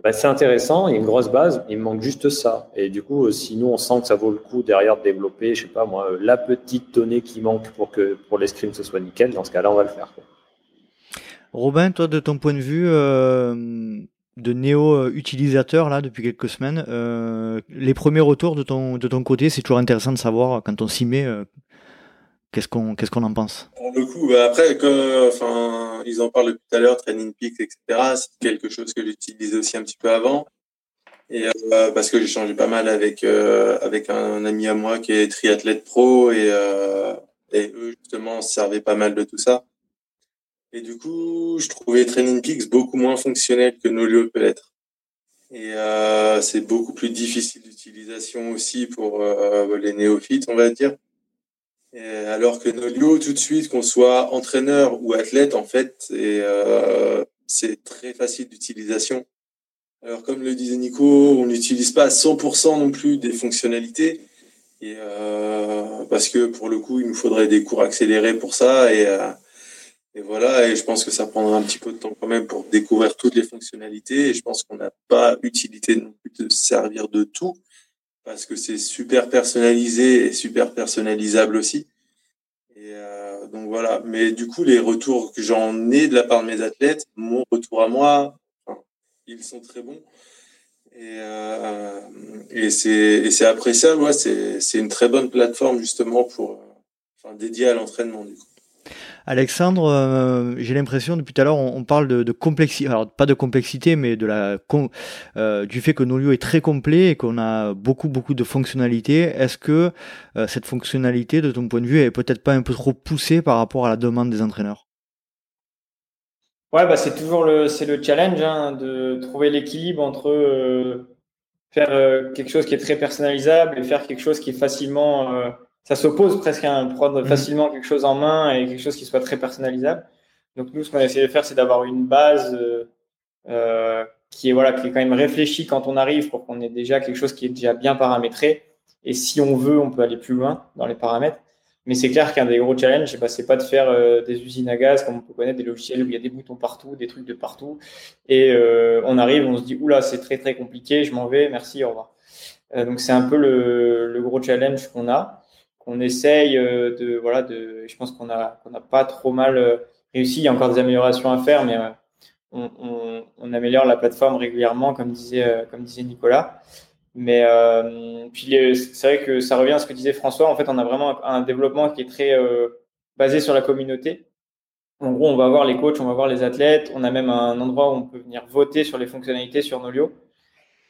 [0.00, 2.70] bah, c'est intéressant, il y a une grosse base, il me manque juste ça.
[2.74, 5.02] Et du coup, euh, si nous, on sent que ça vaut le coup derrière de
[5.02, 8.82] développer, je sais pas moi, la petite donnée qui manque pour que pour l'escrime ce
[8.82, 10.08] soit nickel, dans ce cas-là, on va le faire.
[11.52, 13.54] Robin, toi, de ton point de vue euh,
[14.38, 19.50] de néo-utilisateur, là, depuis quelques semaines, euh, les premiers retours de ton, de ton côté,
[19.50, 21.26] c'est toujours intéressant de savoir quand on s'y met
[22.52, 23.70] Qu'est-ce qu'on en pense?
[23.76, 27.58] Pour le coup, bah après, que, enfin, ils en parlent tout à l'heure, Training Peaks,
[27.60, 28.14] etc.
[28.16, 30.46] C'est quelque chose que j'utilisais aussi un petit peu avant,
[31.30, 34.98] et euh, parce que j'ai changé pas mal avec euh, avec un, ami à moi
[34.98, 37.14] qui est triathlète pro et euh,
[37.52, 39.64] et eux justement servaient pas mal de tout ça.
[40.74, 44.72] Et du coup, je trouvais Training Peaks beaucoup moins fonctionnel que Nolio peut l'être.
[45.50, 45.72] Et
[46.40, 49.22] c'est beaucoup plus difficile d'utilisation aussi pour
[49.76, 50.96] les néophytes, on va dire
[51.98, 57.84] alors que Nolio, tout de suite, qu'on soit entraîneur ou athlète, en fait, euh, c'est
[57.84, 59.26] très facile d'utilisation.
[60.02, 64.20] Alors, comme le disait Nico, on n'utilise pas à 100% non plus des fonctionnalités.
[64.80, 68.92] Et, euh, parce que pour le coup, il nous faudrait des cours accélérés pour ça.
[68.92, 69.30] Et, euh,
[70.14, 72.46] et voilà, et je pense que ça prendra un petit peu de temps quand même
[72.46, 74.30] pour découvrir toutes les fonctionnalités.
[74.30, 77.54] Et je pense qu'on n'a pas utilité non plus de servir de tout
[78.24, 81.86] parce que c'est super personnalisé et super personnalisable aussi.
[82.76, 84.02] Et euh, donc voilà.
[84.04, 87.44] Mais du coup, les retours que j'en ai de la part de mes athlètes, mon
[87.50, 88.36] retour à moi,
[89.26, 90.00] ils sont très bons.
[90.94, 92.00] Et, euh,
[92.50, 94.02] et c'est appréciable.
[94.02, 96.60] Ouais, c'est une très bonne plateforme justement pour,
[97.22, 98.51] enfin, dédiée à l'entraînement du coup.
[99.26, 103.34] Alexandre, euh, j'ai l'impression depuis tout à l'heure on, parle de, complexité, alors pas de
[103.34, 104.16] complexité, mais
[105.36, 109.20] euh, du fait que Nolio est très complet et qu'on a beaucoup beaucoup de fonctionnalités.
[109.20, 109.92] Est-ce que
[110.36, 113.42] euh, cette fonctionnalité, de ton point de vue, est peut-être pas un peu trop poussée
[113.42, 114.88] par rapport à la demande des entraîneurs?
[116.72, 121.06] Ouais, bah c'est toujours le c'est le challenge hein, de trouver l'équilibre entre
[121.70, 125.52] faire quelque chose qui est très personnalisable et faire quelque chose qui est facilement
[125.84, 127.26] ça s'oppose presque à prendre mmh.
[127.26, 130.06] facilement quelque chose en main et quelque chose qui soit très personnalisable.
[130.56, 132.56] Donc nous, ce qu'on essaie de faire, c'est d'avoir une base
[133.48, 136.68] euh, qui est voilà, qui est quand même réfléchie quand on arrive pour qu'on ait
[136.68, 138.62] déjà quelque chose qui est déjà bien paramétré.
[139.04, 141.38] Et si on veut, on peut aller plus loin dans les paramètres.
[141.84, 144.68] Mais c'est clair qu'un des gros challenges, bah, c'est pas de faire euh, des usines
[144.68, 146.94] à gaz comme on peut connaître des logiciels où il y a des boutons partout,
[146.94, 147.78] des trucs de partout.
[148.28, 151.48] Et euh, on arrive, on se dit oula, c'est très très compliqué, je m'en vais,
[151.48, 152.14] merci, au revoir.
[152.76, 155.41] Euh, donc c'est un peu le, le gros challenge qu'on a,
[155.84, 157.84] qu'on essaye de voilà de.
[157.86, 159.80] Je pense qu'on a qu'on n'a pas trop mal
[160.14, 160.40] réussi.
[160.40, 161.76] Il y a encore des améliorations à faire, mais
[162.52, 166.62] on, on, améliore la plateforme régulièrement, comme disait comme disait Nicolas.
[167.14, 170.48] Mais euh, puis c'est vrai que ça revient à ce que disait François.
[170.48, 172.68] En fait, on a vraiment un, développement qui est très euh,
[173.16, 174.26] basé sur la communauté.
[175.00, 176.90] En gros, on va voir les coachs, on va voir les athlètes.
[176.94, 180.12] On a même un endroit où on peut venir voter sur les fonctionnalités sur Nolio.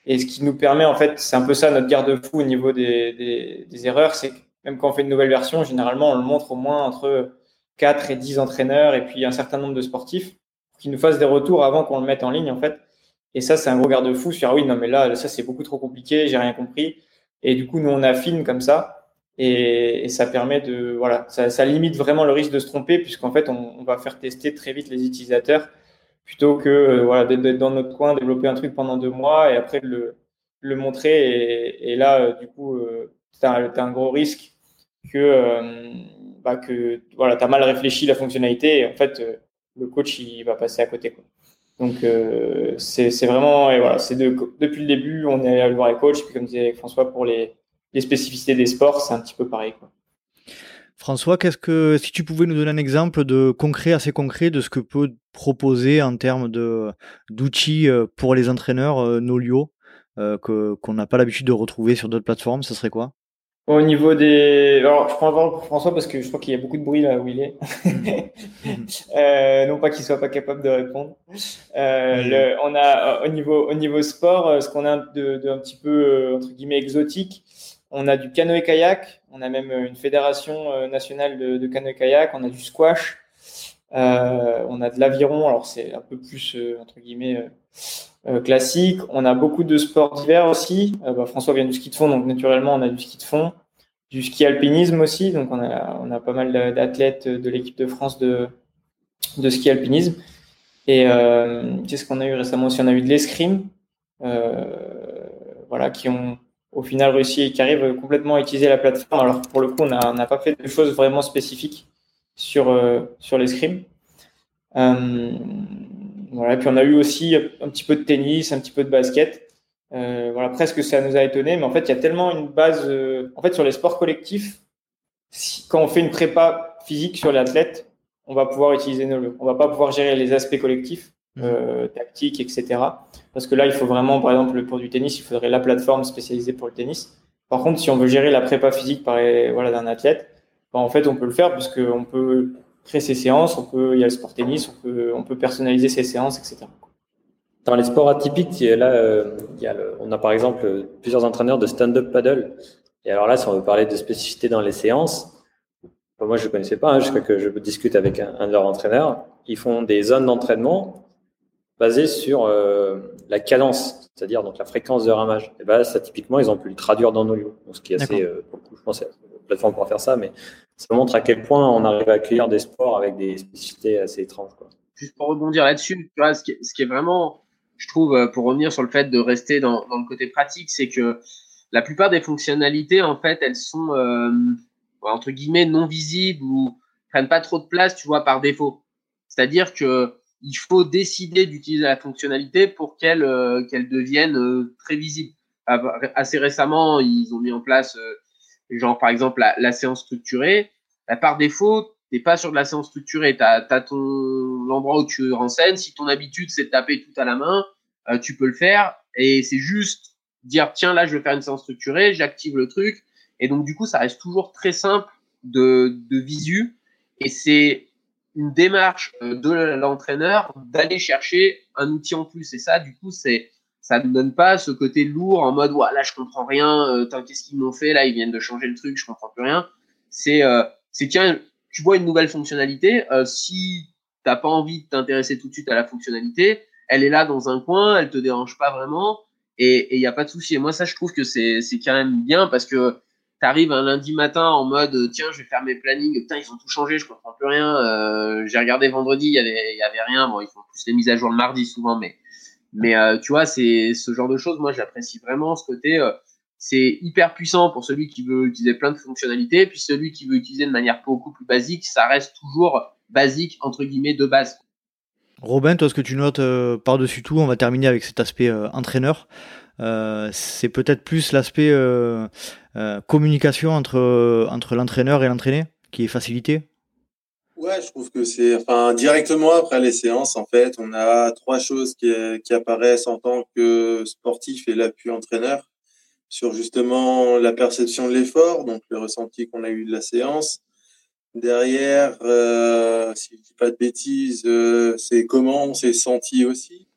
[0.06, 2.72] Et ce qui nous permet, en fait, c'est un peu ça notre garde-fou au niveau
[2.72, 4.32] des, des, des erreurs, c'est
[4.64, 7.32] même quand on fait une nouvelle version, généralement, on le montre au moins entre
[7.78, 10.36] 4 et 10 entraîneurs et puis un certain nombre de sportifs
[10.78, 12.78] qui nous fassent des retours avant qu'on le mette en ligne, en fait.
[13.34, 15.62] Et ça, c'est un gros garde-fou sur ah oui, non, mais là, ça, c'est beaucoup
[15.62, 17.02] trop compliqué, j'ai rien compris.
[17.42, 19.10] Et du coup, nous, on affine comme ça.
[19.38, 23.48] Et, ça permet de, voilà, ça, limite vraiment le risque de se tromper, puisqu'en fait,
[23.48, 25.68] on, va faire tester très vite les utilisateurs
[26.24, 29.56] plutôt que euh, voilà, d'être dans notre coin, développer un truc pendant deux mois et
[29.56, 30.16] après le,
[30.60, 31.76] le montrer.
[31.80, 34.51] Et, là, euh, du coup, euh, as, un gros risque
[35.10, 35.92] que, euh,
[36.42, 39.22] bah, que voilà, tu as mal réfléchi la fonctionnalité et en fait,
[39.76, 41.10] le coach, il va passer à côté.
[41.10, 41.24] Quoi.
[41.78, 45.88] Donc euh, c'est vraiment, et voilà, c'est de, depuis le début, on est allé voir
[45.88, 47.54] les coachs, puis comme disait François, pour les,
[47.92, 49.74] les spécificités des sports, c'est un petit peu pareil.
[49.78, 49.90] Quoi.
[50.96, 54.60] François, qu'est-ce que, si tu pouvais nous donner un exemple de concret, assez concret, de
[54.60, 56.48] ce que peut proposer en termes
[57.28, 59.72] d'outils euh, pour les entraîneurs euh, Nolio,
[60.18, 63.14] euh, qu'on n'a pas l'habitude de retrouver sur d'autres plateformes, ce serait quoi?
[63.66, 64.78] Au niveau des.
[64.80, 66.76] Alors, je prends la parole pour François parce que je crois qu'il y a beaucoup
[66.76, 67.54] de bruit là où il est.
[69.16, 71.16] euh, non pas qu'il soit pas capable de répondre.
[71.76, 75.48] Euh, le, on a au niveau au niveau sport, euh, ce qu'on a de, de,
[75.48, 77.44] un petit peu euh, entre guillemets exotique.
[77.90, 79.22] On a du canoë kayak.
[79.30, 82.30] On a même une fédération nationale de, de canoë kayak.
[82.34, 83.18] On a du squash.
[83.94, 85.46] Euh, on a de l'aviron.
[85.46, 87.48] Alors c'est un peu plus entre guillemets euh,
[88.44, 89.00] classique.
[89.08, 90.92] On a beaucoup de sports d'hiver aussi.
[91.06, 93.22] Euh, bah, François vient du ski de fond, donc naturellement, on a du ski de
[93.22, 93.52] fond,
[94.10, 95.32] du ski alpinisme aussi.
[95.32, 98.48] Donc, on a, pas mal d'athlètes de l'équipe de France de,
[99.48, 100.14] ski alpinisme.
[100.86, 102.80] Et euh, qu'est-ce qu'on a eu récemment aussi?
[102.80, 103.68] On a eu de l'escrime,
[104.22, 104.64] euh,
[105.68, 106.38] voilà, qui ont
[106.72, 109.20] au final réussi et qui arrivent complètement à utiliser la plateforme.
[109.20, 111.86] Alors pour le coup, on n'a pas fait de choses vraiment spécifiques
[112.34, 113.82] sur, euh, sur l'escrime.
[116.32, 118.84] Voilà, et puis on a eu aussi un petit peu de tennis, un petit peu
[118.84, 119.48] de basket.
[119.92, 122.48] Euh, voilà, presque ça nous a étonné, mais en fait, il y a tellement une
[122.48, 122.84] base.
[122.86, 124.62] Euh, en fait, sur les sports collectifs,
[125.30, 127.90] si, quand on fait une prépa physique sur l'athlète,
[128.26, 131.42] on va pouvoir utiliser nos On va pas pouvoir gérer les aspects collectifs, mmh.
[131.44, 132.80] euh, tactiques, etc.
[133.34, 136.04] Parce que là, il faut vraiment, par exemple, pour du tennis, il faudrait la plateforme
[136.04, 137.18] spécialisée pour le tennis.
[137.50, 139.16] Par contre, si on veut gérer la prépa physique par,
[139.52, 140.30] voilà, d'un athlète,
[140.72, 142.54] ben, en fait, on peut le faire puisqu'on peut
[142.84, 145.36] créer ses séances, on peut, il y a le sport tennis, on peut, on peut
[145.36, 146.66] personnaliser ses séances, etc.
[147.64, 151.24] Dans les sports atypiques, là, euh, il y a le, on a par exemple plusieurs
[151.24, 152.56] entraîneurs de stand-up paddle.
[153.04, 155.32] Et alors là, si on veut parler de spécificité dans les séances,
[156.20, 158.66] moi je ne connaissais pas, hein, jusqu'à que je discute avec un, un, de leurs
[158.66, 161.08] entraîneurs, ils font des zones d'entraînement
[161.78, 165.52] basées sur euh, la cadence, c'est-à-dire donc la fréquence de ramage.
[165.60, 167.94] Et ben ça typiquement, ils ont pu le traduire dans nos lieux, donc ce qui
[167.94, 168.44] est assez, euh,
[168.76, 170.32] je pense, une plateforme pour faire ça, mais
[170.82, 174.22] ça montre à quel point on arrive à accueillir des sports avec des spécificités assez
[174.22, 174.54] étranges.
[174.56, 174.68] Quoi.
[174.96, 177.44] Juste pour rebondir là-dessus, ce qui, est, vraiment,
[177.76, 180.88] je trouve, euh, pour revenir sur le fait de rester dans, le côté pratique, c'est
[180.88, 181.20] que
[181.70, 184.32] la plupart des fonctionnalités, en fait, elles sont euh,
[185.02, 186.80] entre guillemets non visibles ou
[187.10, 188.82] prennent pas trop de place, tu vois, par défaut.
[189.28, 195.32] C'est-à-dire que il faut décider d'utiliser la fonctionnalité pour qu'elle euh, qu'elle devienne très visible.
[195.66, 197.96] Assez récemment, ils ont mis en place
[198.78, 200.70] genre par exemple la, séance structurée,
[201.08, 205.06] bah, par défaut, t'es pas sur de la séance structurée, tu as, ton l'endroit où
[205.06, 207.64] tu renseignes, si ton habitude c'est de taper tout à la main,
[208.08, 208.94] euh, tu peux le faire.
[209.16, 213.04] Et c'est juste dire tiens là je vais faire une séance structurée, j'active le truc.
[213.40, 215.08] Et donc du coup ça reste toujours très simple
[215.42, 216.76] de, de visu.
[217.20, 217.88] Et c'est
[218.34, 222.52] une démarche euh, de l'entraîneur d'aller chercher un outil en plus.
[222.54, 223.50] Et ça du coup c'est
[223.82, 227.22] ça ne donne pas ce côté lourd en mode ouais, là je comprends rien euh,
[227.26, 229.68] qu'est-ce qu'ils m'ont fait là ils viennent de changer le truc je comprends plus rien.
[230.08, 230.62] C'est euh,
[230.92, 231.38] c'est tiens
[231.70, 233.88] tu vois une nouvelle fonctionnalité euh, si
[234.24, 237.48] t'as pas envie de t'intéresser tout de suite à la fonctionnalité elle est là dans
[237.48, 239.18] un coin elle te dérange pas vraiment
[239.58, 240.54] et il y a pas de souci.
[240.54, 242.98] Et moi ça je trouve que c'est c'est quand même bien parce que
[243.40, 246.56] t'arrives un lundi matin en mode tiens je vais faire mes plannings putain ils ont
[246.56, 250.02] tout changé je comprends plus rien euh, j'ai regardé vendredi il y avait y avait
[250.06, 250.28] rien.
[250.28, 252.16] Bon ils font plus les mises à jour le mardi souvent mais
[252.72, 256.12] mais euh, tu vois c'est ce genre de choses moi j'apprécie vraiment ce côté euh,
[256.58, 260.36] c'est hyper puissant pour celui qui veut utiliser plein de fonctionnalités puis celui qui veut
[260.36, 264.58] utiliser de manière beaucoup plus basique ça reste toujours basique entre guillemets de base
[265.40, 266.40] Robin, toi, ce que tu notes
[266.84, 269.26] par-dessus tout, on va terminer avec cet aspect entraîneur.
[269.80, 272.28] Euh, c'est peut-être plus l'aspect euh,
[272.76, 276.68] euh, communication entre, entre l'entraîneur et l'entraîné qui est facilité.
[277.62, 281.60] Ouais, je trouve que c'est, enfin, directement après les séances, en fait, on a trois
[281.60, 282.12] choses qui,
[282.52, 285.70] apparaissent en tant que sportif et l'appui entraîneur
[286.28, 290.58] sur justement la perception de l'effort, donc le ressenti qu'on a eu de la séance.
[291.36, 294.42] Derrière, euh, si je dis pas de bêtises,
[294.98, 296.88] c'est comment on senti aussi.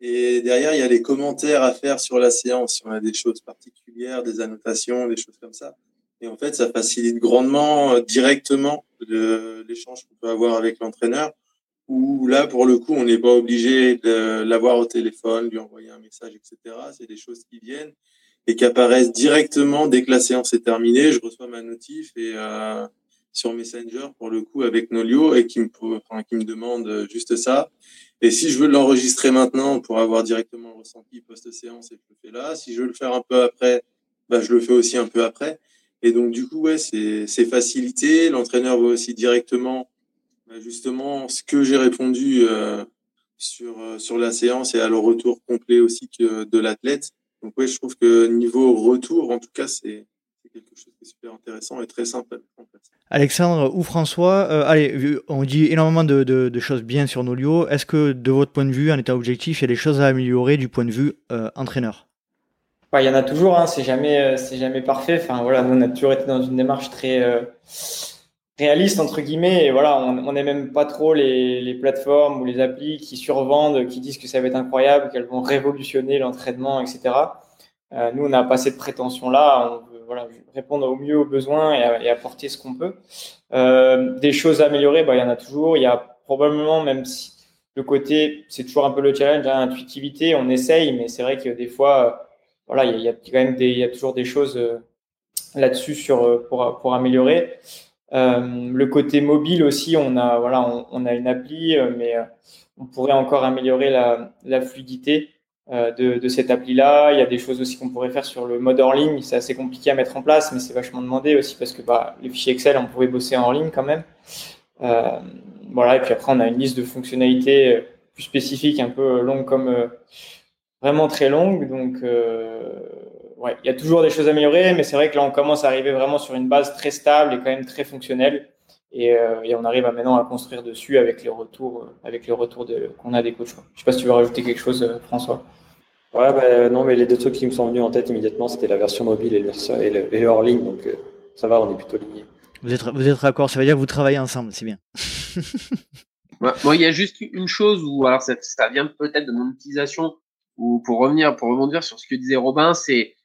[0.00, 3.00] Et derrière, il y a les commentaires à faire sur la séance, si on a
[3.00, 5.76] des choses particulières, des annotations, des choses comme ça.
[6.22, 11.32] Et en fait, ça facilite grandement, euh, directement, l'échange qu'on peut avoir avec l'entraîneur.
[11.88, 15.90] Où là, pour le coup, on n'est pas obligé de l'avoir au téléphone, lui envoyer
[15.90, 16.76] un message, etc.
[16.96, 17.92] C'est des choses qui viennent
[18.46, 21.10] et qui apparaissent directement dès que la séance est terminée.
[21.10, 22.86] Je reçois ma notif et euh,
[23.32, 27.68] sur Messenger, pour le coup, avec Nolio, et qui me, demande juste ça.
[28.20, 32.16] Et si je veux l'enregistrer maintenant pour avoir directement le ressenti post-séance, et je le
[32.22, 32.54] fais là.
[32.54, 33.82] Si je veux le faire un peu après,
[34.28, 35.58] bah, je le fais aussi un peu après.
[36.02, 38.28] Et donc, du coup, ouais, c'est facilité.
[38.28, 39.88] L'entraîneur voit aussi directement,
[40.48, 42.84] bah, justement, ce que j'ai répondu euh,
[43.38, 47.10] sur, euh, sur la séance et à le retour complet aussi que de l'athlète.
[47.42, 50.06] Donc, ouais, je trouve que niveau retour, en tout cas, c'est
[50.52, 52.66] quelque chose est super intéressant et très simple en
[53.08, 57.68] Alexandre ou François, euh, allez, on dit énormément de, choses bien sur Nolio.
[57.68, 60.00] Est-ce que de votre point de vue, en état objectif, il y a des choses
[60.00, 61.14] à améliorer du point de vue
[61.54, 62.11] entraîneur?
[63.00, 65.18] Il y en a toujours, hein, c'est jamais, euh, c'est jamais parfait.
[65.22, 67.46] Enfin voilà, nous on a toujours été dans une démarche très
[68.58, 69.66] réaliste entre guillemets.
[69.66, 74.18] Et voilà, on n'aime pas trop les, plateformes ou les applis qui survendent, qui disent
[74.18, 77.14] que ça va être incroyable, qu'elles vont révolutionner l'entraînement, etc.
[78.14, 82.58] nous, on n'a pas cette prétention-là voilà, répondre au mieux aux besoins et, apporter ce
[82.58, 82.96] qu'on peut.
[83.52, 85.76] Euh, des choses à améliorer, bah, il y en a toujours.
[85.76, 87.32] Il y a probablement, même si
[87.74, 89.70] le côté, c'est toujours un peu le challenge, hein,
[90.38, 92.10] on essaye, mais c'est vrai que des fois, euh,
[92.66, 94.78] voilà, il y, a, quand même des, y a toujours des choses euh,
[95.54, 97.58] là-dessus sur pour, pour améliorer.
[98.12, 102.14] le côté mobile aussi, on a voilà, on, a une appli, mais
[102.78, 105.30] on pourrait encore améliorer la, la fluidité.
[105.70, 107.12] Euh, de, de, cette appli-là.
[107.12, 109.22] Il y a des choses aussi qu'on pourrait faire sur le mode hors ligne.
[109.22, 112.16] C'est assez compliqué à mettre en place, mais c'est vachement demandé aussi parce que bah,
[112.20, 114.02] les fichiers Excel, on pourrait bosser en ligne quand même.
[114.82, 115.20] Euh,
[115.70, 117.80] voilà, et puis après, on a une liste de fonctionnalités euh,
[118.12, 119.86] plus spécifiques, un peu longue comme euh,
[120.82, 121.68] vraiment très longue.
[121.68, 122.80] Donc, euh,
[123.38, 125.30] ouais, il y a toujours des choses à améliorer, mais c'est vrai que là, on
[125.30, 128.48] commence à arriver vraiment sur une base très stable et quand même très fonctionnelle.
[128.94, 132.66] Et, et on arrive à maintenant à construire dessus avec les retours, avec les retours
[132.98, 133.48] qu'on a des coachs.
[133.48, 135.42] Je sais pas si tu veux rajouter quelque chose, François.
[136.14, 138.66] Ouais, bah, non, mais les deux trucs qui me sont venus en tête immédiatement, c'était
[138.66, 140.94] la version mobile et le, et le, hors ligne, donc euh,
[141.34, 142.26] ça va, on est plutôt liés.
[142.62, 144.76] Vous êtes, vous êtes d'accord, ça veut dire que vous travaillez ensemble, c'est bien.
[146.40, 149.52] Moi, il y a juste une chose où, alors ça, ça vient peut-être de mon
[149.52, 150.14] utilisation,
[150.62, 153.16] ou pour revenir, pour rebondir sur ce que disait Robin, c'est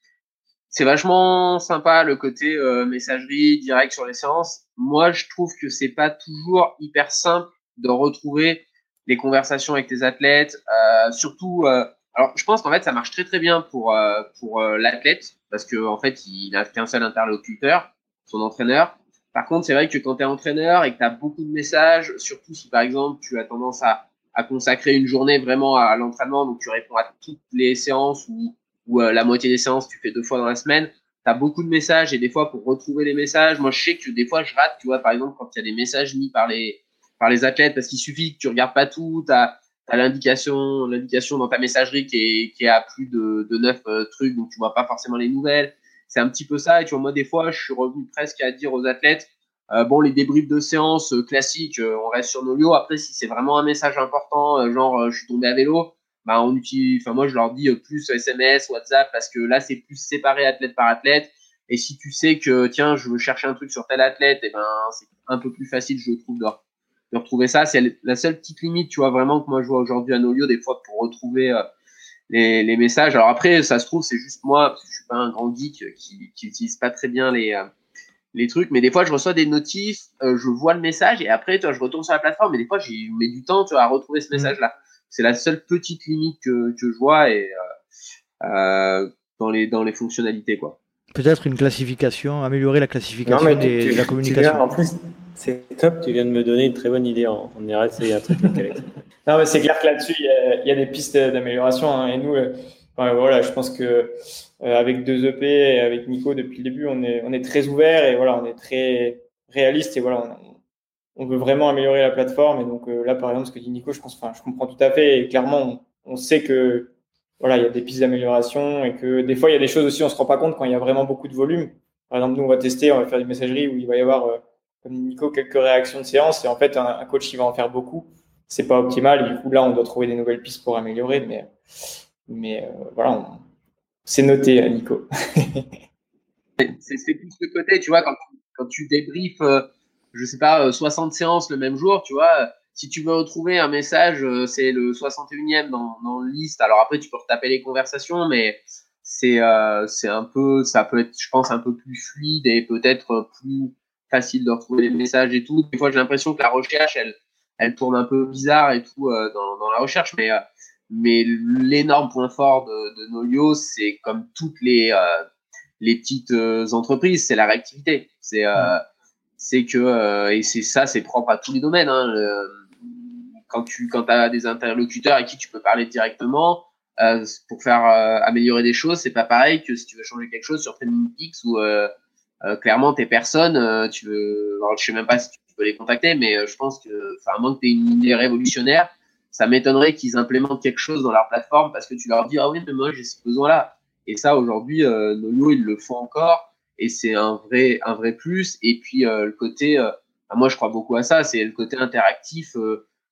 [0.69, 4.63] c'est vachement sympa le côté euh, messagerie direct sur les séances.
[4.75, 8.65] Moi, je trouve que c'est pas toujours hyper simple de retrouver
[9.05, 11.85] les conversations avec tes athlètes, euh, surtout euh,
[12.15, 13.95] alors, je pense qu'en fait, ça marche très très bien pour
[14.39, 17.91] pour l'athlète parce que en fait, il n'a qu'un seul interlocuteur,
[18.25, 18.97] son entraîneur.
[19.33, 21.51] Par contre, c'est vrai que quand tu es entraîneur et que tu as beaucoup de
[21.51, 24.06] messages, surtout si par exemple tu as tendance à,
[24.37, 28.55] à consacrer une journée vraiment à, l'entraînement, donc tu réponds à toutes les séances ou,
[28.85, 31.33] ou euh, la moitié des séances tu fais deux fois dans la semaine, tu as
[31.33, 34.27] beaucoup de messages et des fois pour retrouver les messages, moi je sais que des
[34.27, 36.47] fois je rate, tu vois, par exemple quand il y a des messages mis par
[36.47, 36.79] les
[37.19, 39.57] par les athlètes parce qu'il suffit que tu regardes pas tout, tu as
[39.91, 44.05] l'indication l'indication dans ta messagerie qui est, qui est à plus de, de 9 euh,
[44.11, 45.73] trucs, donc tu vois pas forcément les nouvelles.
[46.07, 46.81] C'est un petit peu ça.
[46.81, 49.27] Et tu vois, moi, des fois, je suis revenu presque à dire aux athlètes,
[49.71, 52.71] euh, bon, les débriefs de séance euh, classiques, on reste sur nos lieux.
[52.73, 55.93] Après, si c'est vraiment un message important, genre je suis tombé à vélo,
[56.25, 57.01] bah on utilise.
[57.03, 60.75] Enfin, moi, je leur dis plus SMS, WhatsApp, parce que là, c'est plus séparé athlète
[60.75, 61.31] par athlète.
[61.69, 64.47] Et si tu sais que tiens, je veux chercher un truc sur tel athlète, et
[64.47, 66.45] eh ben c'est un peu plus facile, je trouve, de,
[67.17, 67.65] retrouver ça.
[67.65, 70.47] C'est la seule petite limite, tu vois, vraiment que moi je vois aujourd'hui à Nolio,
[70.47, 71.63] des fois pour retrouver euh,
[72.29, 73.15] les, messages.
[73.15, 75.53] Alors après, ça se trouve, c'est juste moi, parce que je suis pas un grand
[75.53, 77.65] geek qui, qui utilise pas très bien les, euh,
[78.33, 81.29] les trucs, mais des fois je reçois des notifs, euh, je vois le message et
[81.29, 83.65] après, tu vois, je retourne sur la plateforme, mais des fois j'ai mets du temps,
[83.65, 84.33] tu vois, à retrouver ce mmh.
[84.33, 84.73] message-là.
[85.09, 87.49] C'est la seule petite limite que, que je vois et
[89.39, 90.79] dans les dans les fonctionnalités, quoi.
[91.13, 94.61] peut-être une classification, améliorer la classification de la communication.
[94.61, 94.93] en plus,
[95.35, 97.27] c'est top, tu viens de me donner une très bonne idée.
[97.27, 98.37] On ira essayer un truc
[99.27, 101.91] Non, mais c'est clair que là-dessus, il y, a des pistes d'amélioration.
[101.91, 102.07] Hein.
[102.07, 102.33] et nous,
[102.97, 103.83] voilà, je pense que
[104.63, 107.67] euh, avec deux EP et avec Nico depuis le début, on est, on est très
[107.67, 110.39] ouvert et voilà, on est très réaliste et voilà,
[111.15, 112.61] on, veut vraiment améliorer la plateforme.
[112.61, 114.65] Et donc euh, là, par exemple, ce que dit Nico, je pense, enfin, je comprends
[114.67, 115.19] tout à fait.
[115.19, 116.91] Et clairement, on, sait que
[117.39, 119.67] voilà, il y a des pistes d'amélioration et que des fois, il y a des
[119.67, 121.69] choses aussi, on se rend pas compte quand il y a vraiment beaucoup de volume.
[122.09, 124.01] Par exemple, nous, on va tester, on va faire une messagerie où il va y
[124.01, 124.37] avoir, euh,
[124.81, 126.43] comme Nico, quelques réactions de séance.
[126.45, 128.07] Et en fait, un, coach qui va en faire beaucoup,
[128.47, 129.25] c'est pas optimal.
[129.25, 131.19] Et du coup, là, on doit trouver des nouvelles pistes pour améliorer.
[131.19, 131.45] Mais,
[132.27, 133.39] mais euh, voilà,
[134.05, 135.07] c'est noté, Nico.
[136.79, 139.61] c'est plus le côté, tu vois, quand tu, quand débriefes, euh,
[140.13, 143.67] je sais pas, 60 séances le même jour, tu vois, si tu veux retrouver un
[143.67, 146.61] message, euh, c'est le 61e dans, dans liste.
[146.61, 148.61] Alors après, tu peux retaper les conversations, mais
[149.01, 153.31] c'est euh, un peu, ça peut être, je pense, un peu plus fluide et peut-être
[153.39, 153.73] plus
[154.11, 155.65] facile de retrouver les messages et tout.
[155.71, 157.15] Des fois, j'ai l'impression que la recherche, elle,
[157.57, 160.29] elle tourne un peu bizarre et tout euh, dans la recherche, mais
[160.89, 164.93] mais l'énorme point fort de, de Nolio, c'est comme toutes les
[165.79, 166.31] les petites
[166.73, 168.09] entreprises, c'est la réactivité.
[168.21, 168.45] C'est
[169.37, 171.89] c'est que et c'est ça, c'est propre à tous les domaines.
[171.89, 172.13] Hein,
[173.47, 176.65] quand tu quand as des interlocuteurs à qui tu peux parler directement
[176.99, 180.29] euh, pour faire euh, améliorer des choses, c'est pas pareil que si tu veux changer
[180.29, 181.87] quelque chose sur TrainingPix ou euh,
[182.43, 185.75] euh, clairement tes personnes, tu veux, alors, je sais même pas si tu peux les
[185.75, 188.89] contacter, mais je pense que, enfin, à moins que tu aies une idée révolutionnaire,
[189.37, 192.49] ça m'étonnerait qu'ils implémentent quelque chose dans leur plateforme parce que tu leur dis ah
[192.49, 193.77] oui mais moi j'ai ce besoin là
[194.07, 198.57] et ça aujourd'hui euh, ils le font encore et c'est un vrai un vrai plus.
[198.61, 199.77] Et puis le côté
[200.35, 202.55] moi je crois beaucoup à ça c'est le côté interactif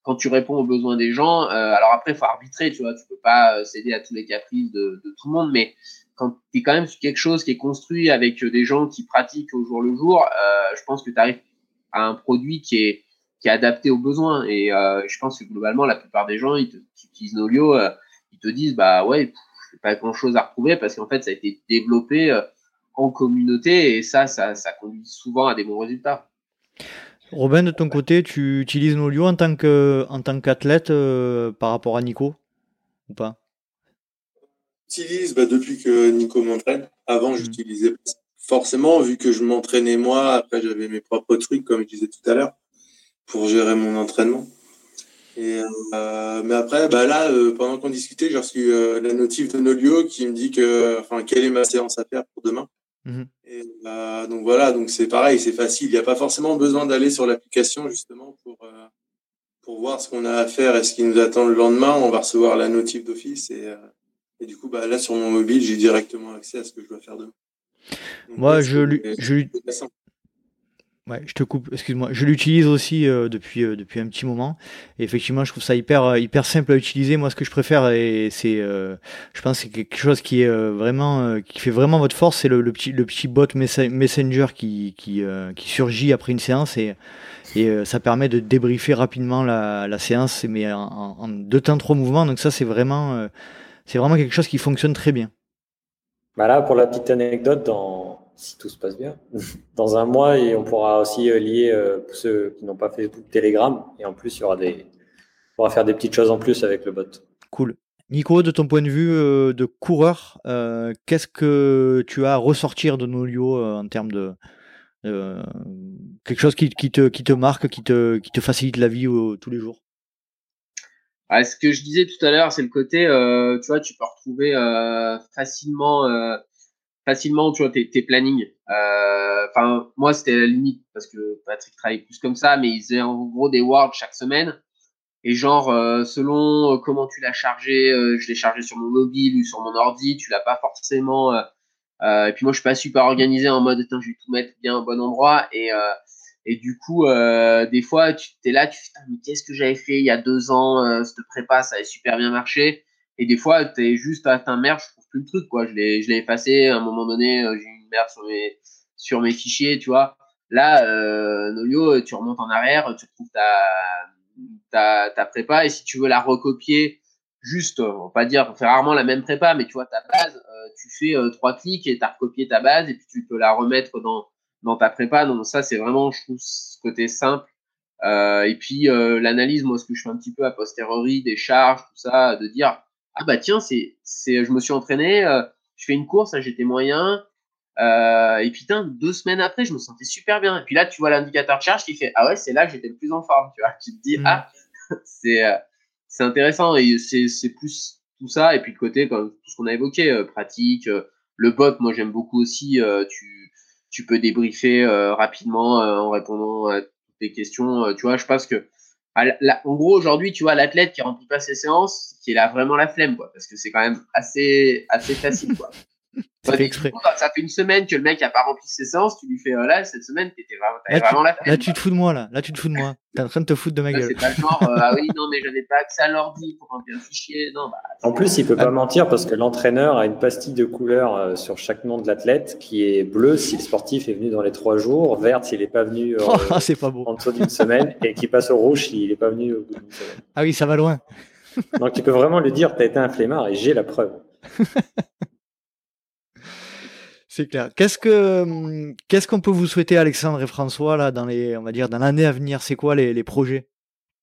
[0.06, 3.02] quand tu réponds aux besoins des gens, euh, alors après, faut arbitrer, tu vois, tu
[3.10, 5.74] peux pas euh, céder à tous les caprices de, de tout le monde, mais
[6.14, 8.88] quand tu es quand même sur quelque chose qui est construit avec euh, des gens
[8.88, 11.40] qui pratiquent au jour le jour, euh, je pense que tu arrives
[11.92, 13.05] à un produit qui est,
[13.46, 14.44] qui est adapté aux besoins.
[14.46, 17.76] Et euh, je pense que globalement, la plupart des gens ils te, qui utilisent Nolio,
[17.76, 17.92] euh,
[18.32, 19.34] ils te disent, bah ouais,
[19.70, 22.42] c'est pas grand chose à retrouver parce qu'en fait, ça a été développé
[22.96, 26.28] en communauté et ça, ça, ça conduit souvent à des bons résultats.
[27.32, 31.70] Robin, de ton côté, tu utilises Nolio en tant que en tant qu'athlète euh, par
[31.70, 32.34] rapport à Nico
[33.10, 33.36] ou pas?
[34.90, 36.90] J'utilise bah, depuis que Nico m'entraîne.
[37.06, 37.38] Avant, mmh.
[37.38, 37.94] j'utilisais
[38.38, 40.34] forcément vu que je m'entraînais moi.
[40.34, 42.54] Après, j'avais mes propres trucs comme je disais tout à l'heure
[43.26, 44.48] pour gérer mon entraînement.
[45.38, 45.60] Et,
[45.94, 49.60] euh, mais après, bah là, euh, pendant qu'on discutait, j'ai reçu euh, la notif de
[49.60, 52.68] Nolio qui me dit que, enfin, quelle est ma séance à faire pour demain.
[53.46, 55.90] Et, bah, donc voilà, donc c'est pareil, c'est facile.
[55.90, 58.58] Il n'y a pas forcément besoin d'aller sur l'application justement pour,
[59.62, 61.94] pour voir ce qu'on a à faire et ce qui nous attend le lendemain.
[62.02, 63.76] On va recevoir la notif d'office et,
[64.40, 66.88] et du coup, bah, là sur mon mobile, j'ai directement accès à ce que je
[66.88, 67.34] dois faire demain.
[68.30, 69.46] Moi, je, lui, je,
[71.08, 72.10] Ouais, je te coupe, excuse-moi.
[72.14, 74.58] Je l'utilise aussi euh, depuis euh, depuis un petit moment.
[74.98, 77.16] Et effectivement, je trouve ça hyper euh, hyper simple à utiliser.
[77.16, 81.40] Moi, ce que je préfère, et c'est, je pense, c'est quelque chose qui est vraiment
[81.42, 85.24] qui fait vraiment votre force, c'est le, le, petit le petit bot messenger qui qui
[85.56, 86.96] qui surgit après une séance et
[87.56, 91.96] et ça permet de débriefer rapidement la, la séance, mais en, en, deux temps trois
[91.96, 92.26] mouvements.
[92.26, 93.28] Donc ça, c'est vraiment
[93.86, 95.30] c'est vraiment quelque chose qui fonctionne très bien.
[96.36, 99.18] Bah là, pour la petite anecdote, dans si tout se passe bien,
[99.76, 103.30] dans un mois et on pourra aussi euh, lier euh, ceux qui n'ont pas Facebook,
[103.30, 104.86] Telegram et en plus il y aura des,
[105.54, 107.06] on pourra faire des petites choses en plus avec le bot.
[107.52, 107.76] Cool.
[108.10, 110.40] Nico, de ton point de vue euh, de coureur,
[111.06, 114.34] qu'est-ce que tu as à ressortir de nos lieux en termes de
[116.24, 119.08] quelque chose qui, te, qui te marque, qui te, qui te facilite la vie
[119.40, 119.82] tous les jours?
[121.30, 123.06] Ah, Ce que je disais tout à l'heure, c'est le côté,
[123.64, 124.54] tu vois, tu peux retrouver
[125.34, 126.08] facilement
[127.06, 128.46] facilement, tu vois, tes, plannings.
[128.70, 132.82] Euh, enfin, moi, c'était la limite parce que Patrick travaille plus comme ça, mais il
[132.82, 134.60] faisait en gros des wards chaque semaine.
[135.24, 137.90] Et genre, euh, selon euh, comment tu l'as chargé,
[138.20, 141.34] je l'ai chargé sur mon mobile ou sur mon ordi, tu l'as pas forcément.
[141.36, 144.78] et puis moi, je suis pas super organisé en mode, je vais tout mettre bien
[144.78, 145.48] au bon endroit.
[145.52, 145.70] Et,
[146.48, 150.00] et du coup, des fois, tu es là, tu fais, mais qu'est-ce que j'avais fait
[150.00, 152.84] il y a deux ans, cette prépa, ça avait super bien marché.
[153.18, 155.66] Et des fois, tu es juste à ta merde, je trouve le truc, quoi.
[155.66, 156.68] Je l'ai, effacé.
[156.68, 158.60] À un moment donné, euh, j'ai une merde sur mes,
[158.98, 160.18] sur mes fichiers, tu vois.
[160.50, 163.32] Là, euh, Nolio, tu remontes en arrière, tu retrouves
[164.72, 165.66] ta, ta, prépa.
[165.66, 167.02] Et si tu veux la recopier,
[167.42, 170.02] juste, on va pas dire, on fait rarement la même prépa, mais tu vois, ta
[170.12, 173.06] base, euh, tu fais euh, trois clics et tu as recopié ta base et puis
[173.12, 174.28] tu peux la remettre dans,
[174.64, 175.26] dans ta prépa.
[175.26, 177.46] Donc ça, c'est vraiment, je trouve, ce côté simple.
[178.04, 181.38] Euh, et puis l'analyse, moi, ce que je fais un petit peu a posteriori, des
[181.38, 182.82] charges, tout ça, de dire,
[183.16, 185.42] ah bah tiens, c'est, c'est, je me suis entraîné, euh,
[185.78, 187.24] je fais une course, j'étais moyen,
[187.80, 190.60] Euh, et putain, deux semaines après, je me sentais super bien.
[190.62, 192.72] Et puis là, tu vois l'indicateur de charge qui fait Ah ouais, c'est là que
[192.72, 193.52] j'étais le plus en forme.
[193.56, 194.24] Tu vois, tu te dis Mm.
[194.26, 194.50] Ah,
[195.06, 195.58] c'est euh,
[196.08, 196.76] c'est intéressant.
[196.78, 198.56] Et c'est c'est plus tout ça.
[198.56, 200.88] Et puis de côté, comme tout ce qu'on a évoqué, euh, pratique.
[201.38, 202.80] le bot, moi, j'aime beaucoup aussi.
[203.10, 203.52] tu,
[203.92, 206.92] tu peux débriefer rapidement en répondant à toutes
[207.22, 207.94] les questions.
[207.96, 208.70] tu vois, je pense que.
[209.24, 212.76] La- en gros, aujourd'hui, tu vois, l'athlète qui remplit pas ses séances, qui a vraiment
[212.76, 213.32] la flemme, quoi.
[213.34, 215.72] Parce que c'est quand même assez, assez facile, quoi.
[216.48, 216.92] Ouais, fait exprès.
[217.16, 219.54] ça fait une semaine que le mec a pas rempli ses séances, tu lui fais
[219.56, 221.48] euh, là cette semaine t'étais vraiment, t'avais Là, tu- vraiment la flemme.
[221.52, 222.30] Là, tu te fous de moi, là.
[222.32, 222.94] Là, tu te fous de moi.
[223.16, 224.04] T'es en train de te foutre de ma gueule.
[224.10, 226.68] C'est pas le genre euh, ah oui non mais j'avais pas accès à l'ordi pour
[226.70, 227.52] remplir un fichier.
[227.56, 227.78] Non bah.
[228.04, 228.66] En plus, il peut Ah.
[228.66, 232.06] pas mentir parce que l'entraîneur a une pastille de couleur euh, sur chaque nom de
[232.06, 235.62] l'athlète qui est bleu si le sportif est venu dans les trois jours, verte s'il
[235.62, 237.06] n'est pas venu euh, Oh, c'est pas beau.
[237.08, 239.74] en dessous d'une semaine et qui passe au rouge s'il n'est pas venu au bout
[239.80, 240.18] d'une semaine.
[240.36, 241.00] Ah oui, ça va loin.
[241.80, 244.12] Donc tu peux vraiment lui dire t'as été un flemmard et j'ai la preuve.
[247.36, 247.68] C'est clair.
[247.76, 251.64] Qu'est-ce que hum, qu'est-ce qu'on peut vous souhaiter, Alexandre et François, là, dans les, on
[251.64, 252.62] va dire, dans l'année à venir?
[252.62, 253.68] C'est quoi les, les projets?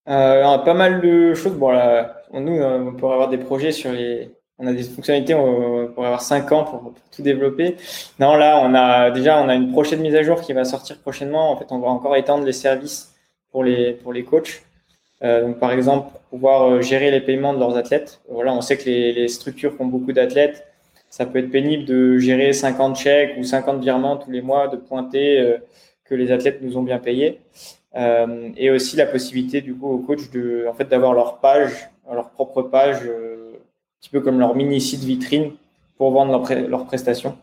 [0.08, 1.52] Euh, on a pas mal de choses.
[1.52, 4.30] Bon, là, nous, euh, on pourrait avoir des projets sur les.
[4.56, 7.76] On a des fonctionnalités, on pourrait avoir 5 ans pour, tout développer.
[8.18, 10.98] Non, là, on a déjà on a une prochaine mise à jour qui va sortir
[10.98, 11.52] prochainement.
[11.52, 13.14] En fait, on va encore étendre les services
[13.50, 14.62] pour les, pour les coachs.
[15.22, 18.22] Euh, donc, par exemple, pour pouvoir euh, gérer les paiements de leurs athlètes.
[18.30, 20.66] Voilà, on sait que les, les structures qui ont beaucoup d'athlètes,
[21.12, 24.78] ça peut être pénible de gérer 50 chèques ou 50 virements tous les mois, de
[24.78, 25.58] pointer euh,
[26.04, 27.38] que les athlètes nous ont bien payés.
[27.94, 31.90] Euh, et aussi la possibilité du coup aux coachs de en fait d'avoir leur page,
[32.10, 35.52] leur propre page, euh, un petit peu comme leur mini site vitrine
[35.98, 36.32] pour vendre
[36.66, 37.36] leurs prestations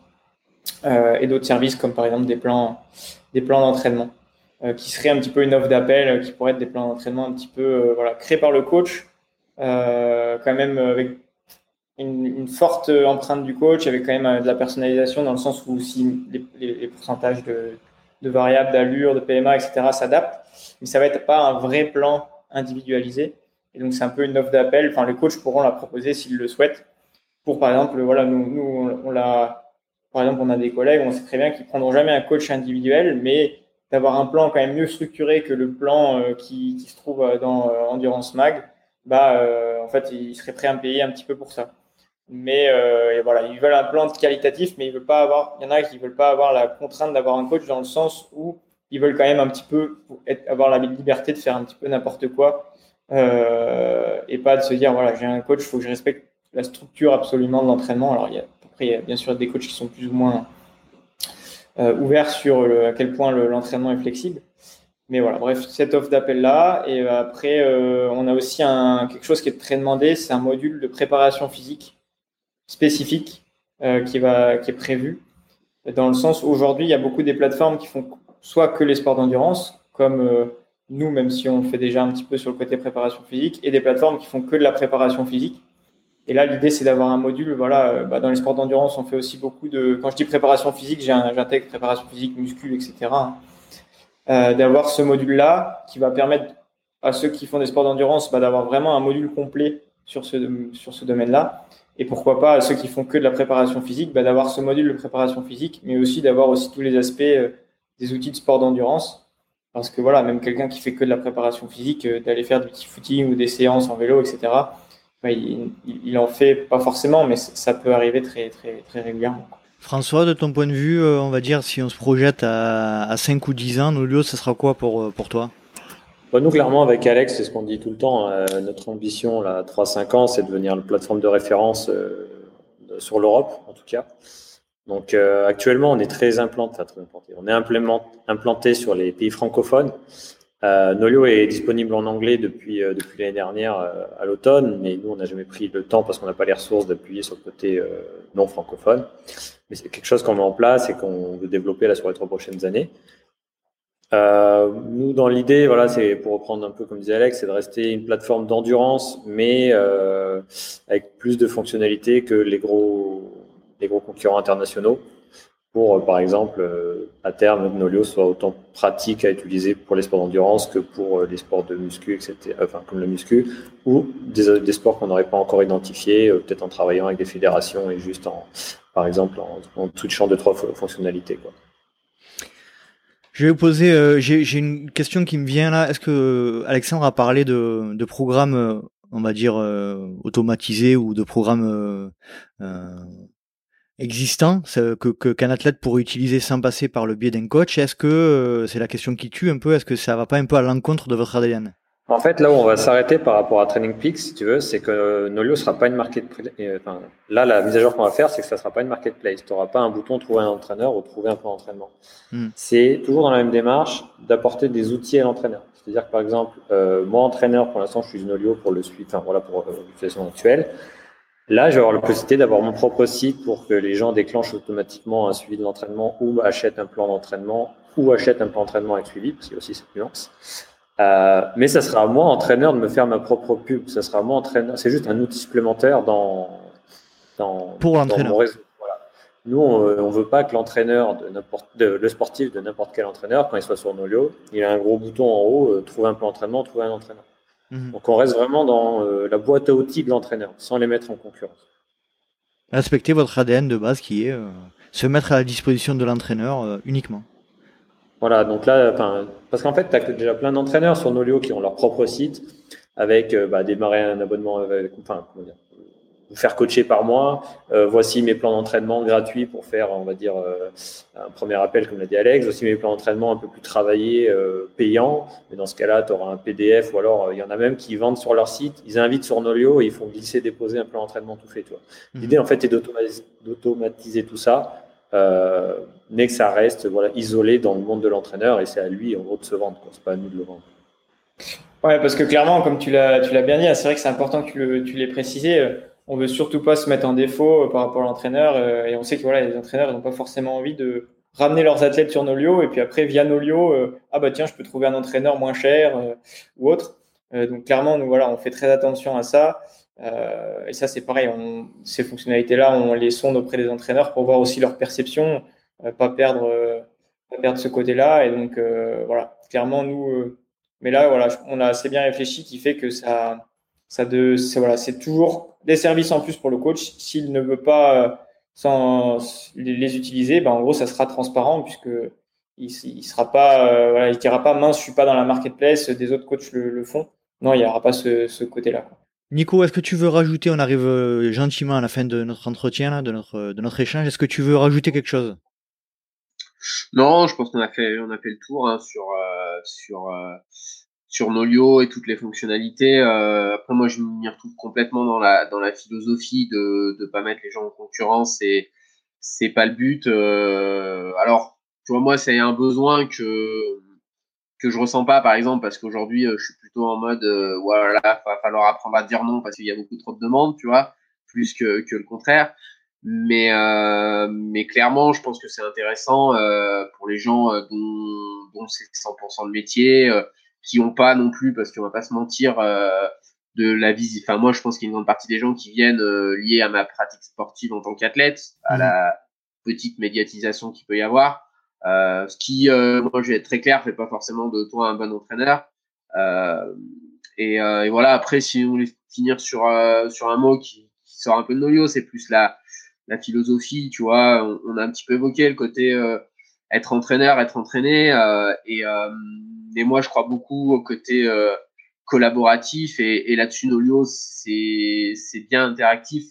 [1.20, 2.80] et d'autres services comme par exemple des plans
[3.32, 4.10] des plans d'entraînement
[4.76, 7.32] qui seraient un petit peu une offre d'appel qui pourraient être des plans d'entraînement un
[7.32, 9.06] petit peu voilà créés par le coach
[9.56, 11.16] quand même avec
[12.00, 15.64] une, forte empreinte du coach avec quand même euh, de la personnalisation dans le sens
[15.66, 16.20] où si
[16.58, 17.76] les, pourcentages de,
[18.22, 19.88] variables d'allure, de PMA, etc.
[19.92, 20.40] s'adaptent,
[20.80, 23.34] mais ça va être pas un vrai plan individualisé.
[23.74, 24.90] Et donc c'est un peu une offre d'appel.
[24.90, 26.86] Enfin, les coachs pourront la proposer s'ils le souhaitent.
[27.44, 29.70] Pour par exemple, voilà, nous, on, l'a,
[30.12, 32.50] par exemple, on a des collègues, on sait très bien qu'ils prendront jamais un coach
[32.50, 33.58] individuel, mais
[33.90, 37.38] d'avoir un plan quand même mieux structuré que le plan euh, qui, se trouve euh,
[37.38, 38.64] dans Endurance Mag,
[39.06, 39.42] bah
[39.82, 41.72] en fait ils seraient prêts à me payer un petit peu pour ça.
[42.32, 45.56] Mais euh, voilà, ils veulent un plan qualitatif, mais ils veulent pas avoir.
[45.60, 47.84] Il y en a qui veulent pas avoir la contrainte d'avoir un coach dans le
[47.84, 48.56] sens où
[48.92, 49.98] ils veulent quand même un petit peu
[50.46, 52.72] avoir la liberté de faire un petit peu n'importe quoi
[53.12, 56.28] euh, et pas de se dire voilà j'ai un coach, il faut que je respecte
[56.52, 58.12] la structure absolument de l'entraînement.
[58.12, 60.06] Alors il y a après il y a bien sûr des coachs qui sont plus
[60.06, 60.46] ou moins
[61.78, 64.40] euh, ouverts sur à quel point le- l'entraînement est flexible.
[65.08, 66.84] Mais voilà, bref, cette offre d'appel là.
[66.86, 67.64] Et après,
[68.12, 71.48] on a aussi un, quelque chose qui est très demandé, c'est un module de préparation
[71.48, 71.96] physique
[72.70, 73.42] spécifique
[73.82, 75.20] euh, qui, va, qui est prévu.
[75.96, 78.06] Dans le sens aujourd'hui, il y a beaucoup des plateformes qui font
[78.40, 80.44] soit que les sports d'endurance, comme euh,
[80.88, 83.72] nous, même si on fait déjà un petit peu sur le côté préparation physique, et
[83.72, 85.60] des plateformes qui font que de la préparation physique.
[86.28, 87.54] Et là, l'idée, c'est d'avoir un module.
[87.54, 89.98] Voilà, euh, bah, dans les sports d'endurance, on fait aussi beaucoup de.
[90.00, 92.94] Quand je dis préparation physique, j'intègre préparation physique, muscu, etc.
[93.10, 93.34] hein.
[94.28, 96.54] D'avoir ce module-là qui va permettre
[97.02, 100.68] à ceux qui font des sports d'endurance bah, d'avoir vraiment un module complet sur ce,
[100.72, 101.64] sur ce domaine-là.
[101.98, 104.88] Et pourquoi pas ceux qui font que de la préparation physique, bah, d'avoir ce module
[104.88, 107.50] de préparation physique, mais aussi d'avoir aussi tous les aspects euh,
[107.98, 109.26] des outils de sport d'endurance.
[109.72, 112.60] Parce que voilà, même quelqu'un qui fait que de la préparation physique, euh, d'aller faire
[112.60, 114.38] du petit footing ou des séances en vélo, etc.,
[115.22, 115.70] bah, il,
[116.04, 119.46] il- en fait pas forcément, mais ça peut arriver très, très, très régulièrement.
[119.78, 123.02] François, de ton point de vue, euh, on va dire, si on se projette à,
[123.04, 125.50] à 5 ou 10 ans, Nolio, ça sera quoi pour, pour toi?
[126.32, 128.28] Bon, nous, clairement, avec Alex, c'est ce qu'on dit tout le temps.
[128.28, 132.28] euh, notre ambition, là, 3-5 ans, c'est de devenir une plateforme de référence euh,
[132.98, 134.06] sur l'Europe, en tout cas.
[134.86, 137.32] Donc, euh, actuellement, on est très implanté, enfin, très implanté.
[137.36, 137.52] On est
[138.28, 139.92] implanté sur les pays francophones.
[140.62, 144.98] Euh, Nolio est disponible en anglais depuis, euh, depuis l'année dernière euh, à l'automne, mais
[145.02, 147.34] nous, on n'a jamais pris le temps parce qu'on n'a pas les ressources d'appuyer sur
[147.36, 147.86] le côté euh,
[148.34, 149.04] non francophone.
[149.68, 152.14] Mais c'est quelque chose qu'on met en place et qu'on veut développer là sur les
[152.14, 152.90] trois prochaines années.
[154.12, 157.52] Euh, nous, dans l'idée, voilà, c'est pour reprendre un peu comme disait Alex, c'est de
[157.52, 160.40] rester une plateforme d'endurance, mais euh,
[160.88, 163.32] avec plus de fonctionnalités que les gros,
[163.80, 164.98] les gros concurrents internationaux.
[165.72, 169.94] Pour, euh, par exemple, euh, à terme, que Nolio soit autant pratique à utiliser pour
[169.94, 172.56] les sports d'endurance que pour euh, les sports de muscu, etc.
[172.60, 173.46] Enfin, comme le muscu,
[173.86, 178.00] ou des, sports qu'on n'aurait pas encore identifiés, peut-être en travaillant avec des fédérations et
[178.00, 178.46] juste en,
[178.94, 181.52] par exemple, en, en switchant deux trois fonctionnalités, quoi.
[183.40, 185.88] Je vais vous poser, euh, j'ai une question qui me vient là.
[185.88, 188.82] Est-ce que euh, Alexandre a parlé de, programmes, euh,
[189.12, 189.54] on va dire,
[190.24, 192.12] automatisés ou de programmes
[193.98, 197.78] existants que qu'un athlète pourrait utiliser sans passer par le biais d'un coach?
[197.78, 199.72] Est-ce que c'est la question qui tue un peu?
[199.72, 201.74] Est-ce que ça va pas un peu à l'encontre de votre ADN
[202.10, 204.60] en fait, là où on va s'arrêter par rapport à Training Peaks, si tu veux,
[204.60, 206.52] c'est que Nolio sera pas une marketplace.
[206.76, 208.88] Enfin, là, la mise à jour qu'on va faire, c'est que ça sera pas une
[208.88, 209.44] marketplace.
[209.44, 211.90] Tu n'auras pas un bouton trouver un entraîneur ou trouver un plan d'entraînement.
[212.32, 212.48] Hmm.
[212.54, 215.62] C'est toujours dans la même démarche d'apporter des outils à l'entraîneur.
[215.74, 219.08] C'est-à-dire que par exemple, euh, moi entraîneur, pour l'instant, je suis Nolio pour le suite,
[219.08, 220.68] enfin voilà pour euh, l'utilisation actuelle.
[221.48, 224.54] Là, je vais avoir la possibilité d'avoir mon propre site pour que les gens déclenchent
[224.54, 228.94] automatiquement un suivi de l'entraînement ou achètent un plan d'entraînement ou achètent un plan d'entraînement
[228.94, 230.30] avec suivi, parce qu'il y a aussi cette nuance.
[231.00, 233.88] Euh, mais ça sera à moi, entraîneur, de me faire ma propre pub.
[233.88, 234.78] Ça sera à moi, entraîneur.
[234.78, 236.60] C'est juste un outil supplémentaire dans,
[237.38, 238.34] dans, Pour l'entraîneur.
[238.34, 238.98] Voilà.
[239.46, 243.48] Nous, on ne veut pas que l'entraîneur, de n'importe, le sportif de n'importe quel entraîneur,
[243.48, 246.14] quand il soit sur Nolio, il a un gros bouton en haut, euh, trouver un
[246.14, 247.24] plan d'entraînement, trouver un entraîneur.
[247.70, 247.92] Mhm.
[247.92, 251.10] Donc on reste vraiment dans euh, la boîte à outils de l'entraîneur, sans les mettre
[251.10, 251.56] en concurrence.
[252.72, 254.38] Respectez votre ADN de base qui est
[254.92, 257.24] se mettre à la disposition de l'entraîneur uniquement.
[258.20, 258.92] Voilà, donc là,
[259.50, 262.42] parce qu'en fait, tu as déjà plein d'entraîneurs sur Nolio qui ont leur propre site
[262.96, 265.54] avec euh, bah, démarrer un abonnement, avec, enfin, comment dire,
[266.28, 267.42] vous faire coacher par mois.
[267.72, 270.68] Euh, voici mes plans d'entraînement gratuits pour faire, on va dire, euh,
[271.16, 272.44] un premier appel, comme l'a dit Alex.
[272.44, 274.32] Voici mes plans d'entraînement un peu plus travaillés,
[274.76, 275.26] payants.
[275.50, 277.74] Mais dans ce cas-là, tu auras un PDF ou alors il y en a même
[277.74, 278.80] qui vendent sur leur site.
[278.86, 281.62] Ils invitent sur Nolio et ils font glisser, déposer un plan d'entraînement tout fait.
[281.62, 282.20] Mmh.
[282.20, 282.68] L'idée, en fait, est
[283.44, 284.79] d'automatiser tout ça
[285.12, 285.74] euh,
[286.10, 289.16] mais que ça reste voilà, isolé dans le monde de l'entraîneur et c'est à lui
[289.16, 290.62] en gros de se vendre, c'est pas à nous de le vendre.
[291.82, 294.42] Ouais, parce que clairement, comme tu l'as, bien dit, hein, c'est vrai que c'est important
[294.42, 295.76] que tu, l'aies précisé.
[296.06, 298.96] On veut surtout pas se mettre en défaut euh, par rapport à l'entraîneur euh, et
[298.96, 302.24] on sait que voilà, les entraîneurs n'ont pas forcément envie de ramener leurs athlètes sur
[302.24, 303.72] Nolio et puis après via Nolio,
[304.10, 305.96] ah bah tiens, je peux trouver un entraîneur moins cher
[306.58, 306.96] ou autre.
[307.32, 309.60] donc clairement, nous voilà, on fait très attention à ça.
[309.98, 311.30] Euh, et ça, c'est pareil,
[311.84, 315.42] ces fonctionnalités-là, on les sonde auprès des entraîneurs pour voir aussi leur perception,
[315.84, 316.80] euh, pas perdre, euh,
[317.30, 318.24] pas perdre ce côté-là.
[318.26, 318.58] Et donc,
[319.06, 320.36] voilà, clairement, nous,
[320.80, 323.46] mais là, voilà, on a assez bien réfléchi qui fait que ça,
[323.88, 326.92] ça de, c'est, voilà, c'est toujours des services en plus pour le coach.
[326.98, 328.26] S'il ne veut pas
[329.56, 331.88] les, utiliser, ben, en gros, ça sera transparent puisque
[332.58, 335.90] il, il sera pas, voilà, il dira pas mince, je suis pas dans la marketplace,
[335.90, 337.08] des autres coachs le, font.
[337.42, 338.86] Non, il n'y aura pas ce côté-là.
[339.32, 342.48] Nico, est-ce que tu veux rajouter, on arrive euh, gentiment à la fin de notre
[342.48, 345.36] entretien, de, notre, échange, est-ce que tu veux rajouter quelque chose?
[346.92, 351.82] Non, je pense qu'on a fait, on a le tour hein, sur, euh, sur, euh,
[351.82, 352.98] et toutes les fonctionnalités.
[352.98, 357.66] après, moi, je m'y retrouve complètement dans la, philosophie de ne pas mettre les gens
[357.66, 358.72] en concurrence et
[359.20, 360.08] c'est pas le but.
[360.08, 361.56] alors,
[361.86, 363.80] tu vois, moi, c'est un besoin que
[364.60, 367.58] que je ressens pas par exemple parce qu'aujourd'hui euh, je suis plutôt en mode euh,
[367.62, 370.56] voilà va falloir apprendre à dire non parce qu'il y a beaucoup trop de demandes
[370.58, 370.94] tu vois
[371.26, 372.54] plus que, que le contraire
[373.02, 378.60] mais euh, mais clairement je pense que c'est intéressant euh, pour les gens euh, dont,
[378.60, 380.10] dont c'est 100% de métier
[380.62, 384.38] qui ont pas non plus parce qu'on va pas se mentir de la visite enfin
[384.38, 386.02] moi je pense qu'il y a une grande partie des gens qui viennent
[386.34, 388.78] liés à ma pratique sportive en tant qu'athlète à mmh.
[388.78, 389.18] la
[389.64, 391.50] petite médiatisation qu'il peut y avoir
[391.86, 394.88] euh, ce qui, euh, moi, je vais être très clair, fait pas forcément de toi
[394.88, 395.64] un bon entraîneur.
[396.16, 396.74] Euh,
[397.38, 399.62] et, et, voilà, après, si on voulait finir sur,
[400.10, 402.58] sur un mot qui, qui, sort un peu de noyau, c'est plus la,
[403.08, 404.44] la philosophie, tu vois.
[404.44, 405.98] On, on, a un petit peu évoqué le côté
[406.70, 408.08] être entraîneur, être entraîné.
[408.66, 408.82] et,
[409.76, 411.28] et moi, je crois beaucoup au côté
[412.04, 413.00] collaboratif.
[413.00, 415.14] Et, et là-dessus, Nolio, c'est
[415.48, 416.24] bien interactif.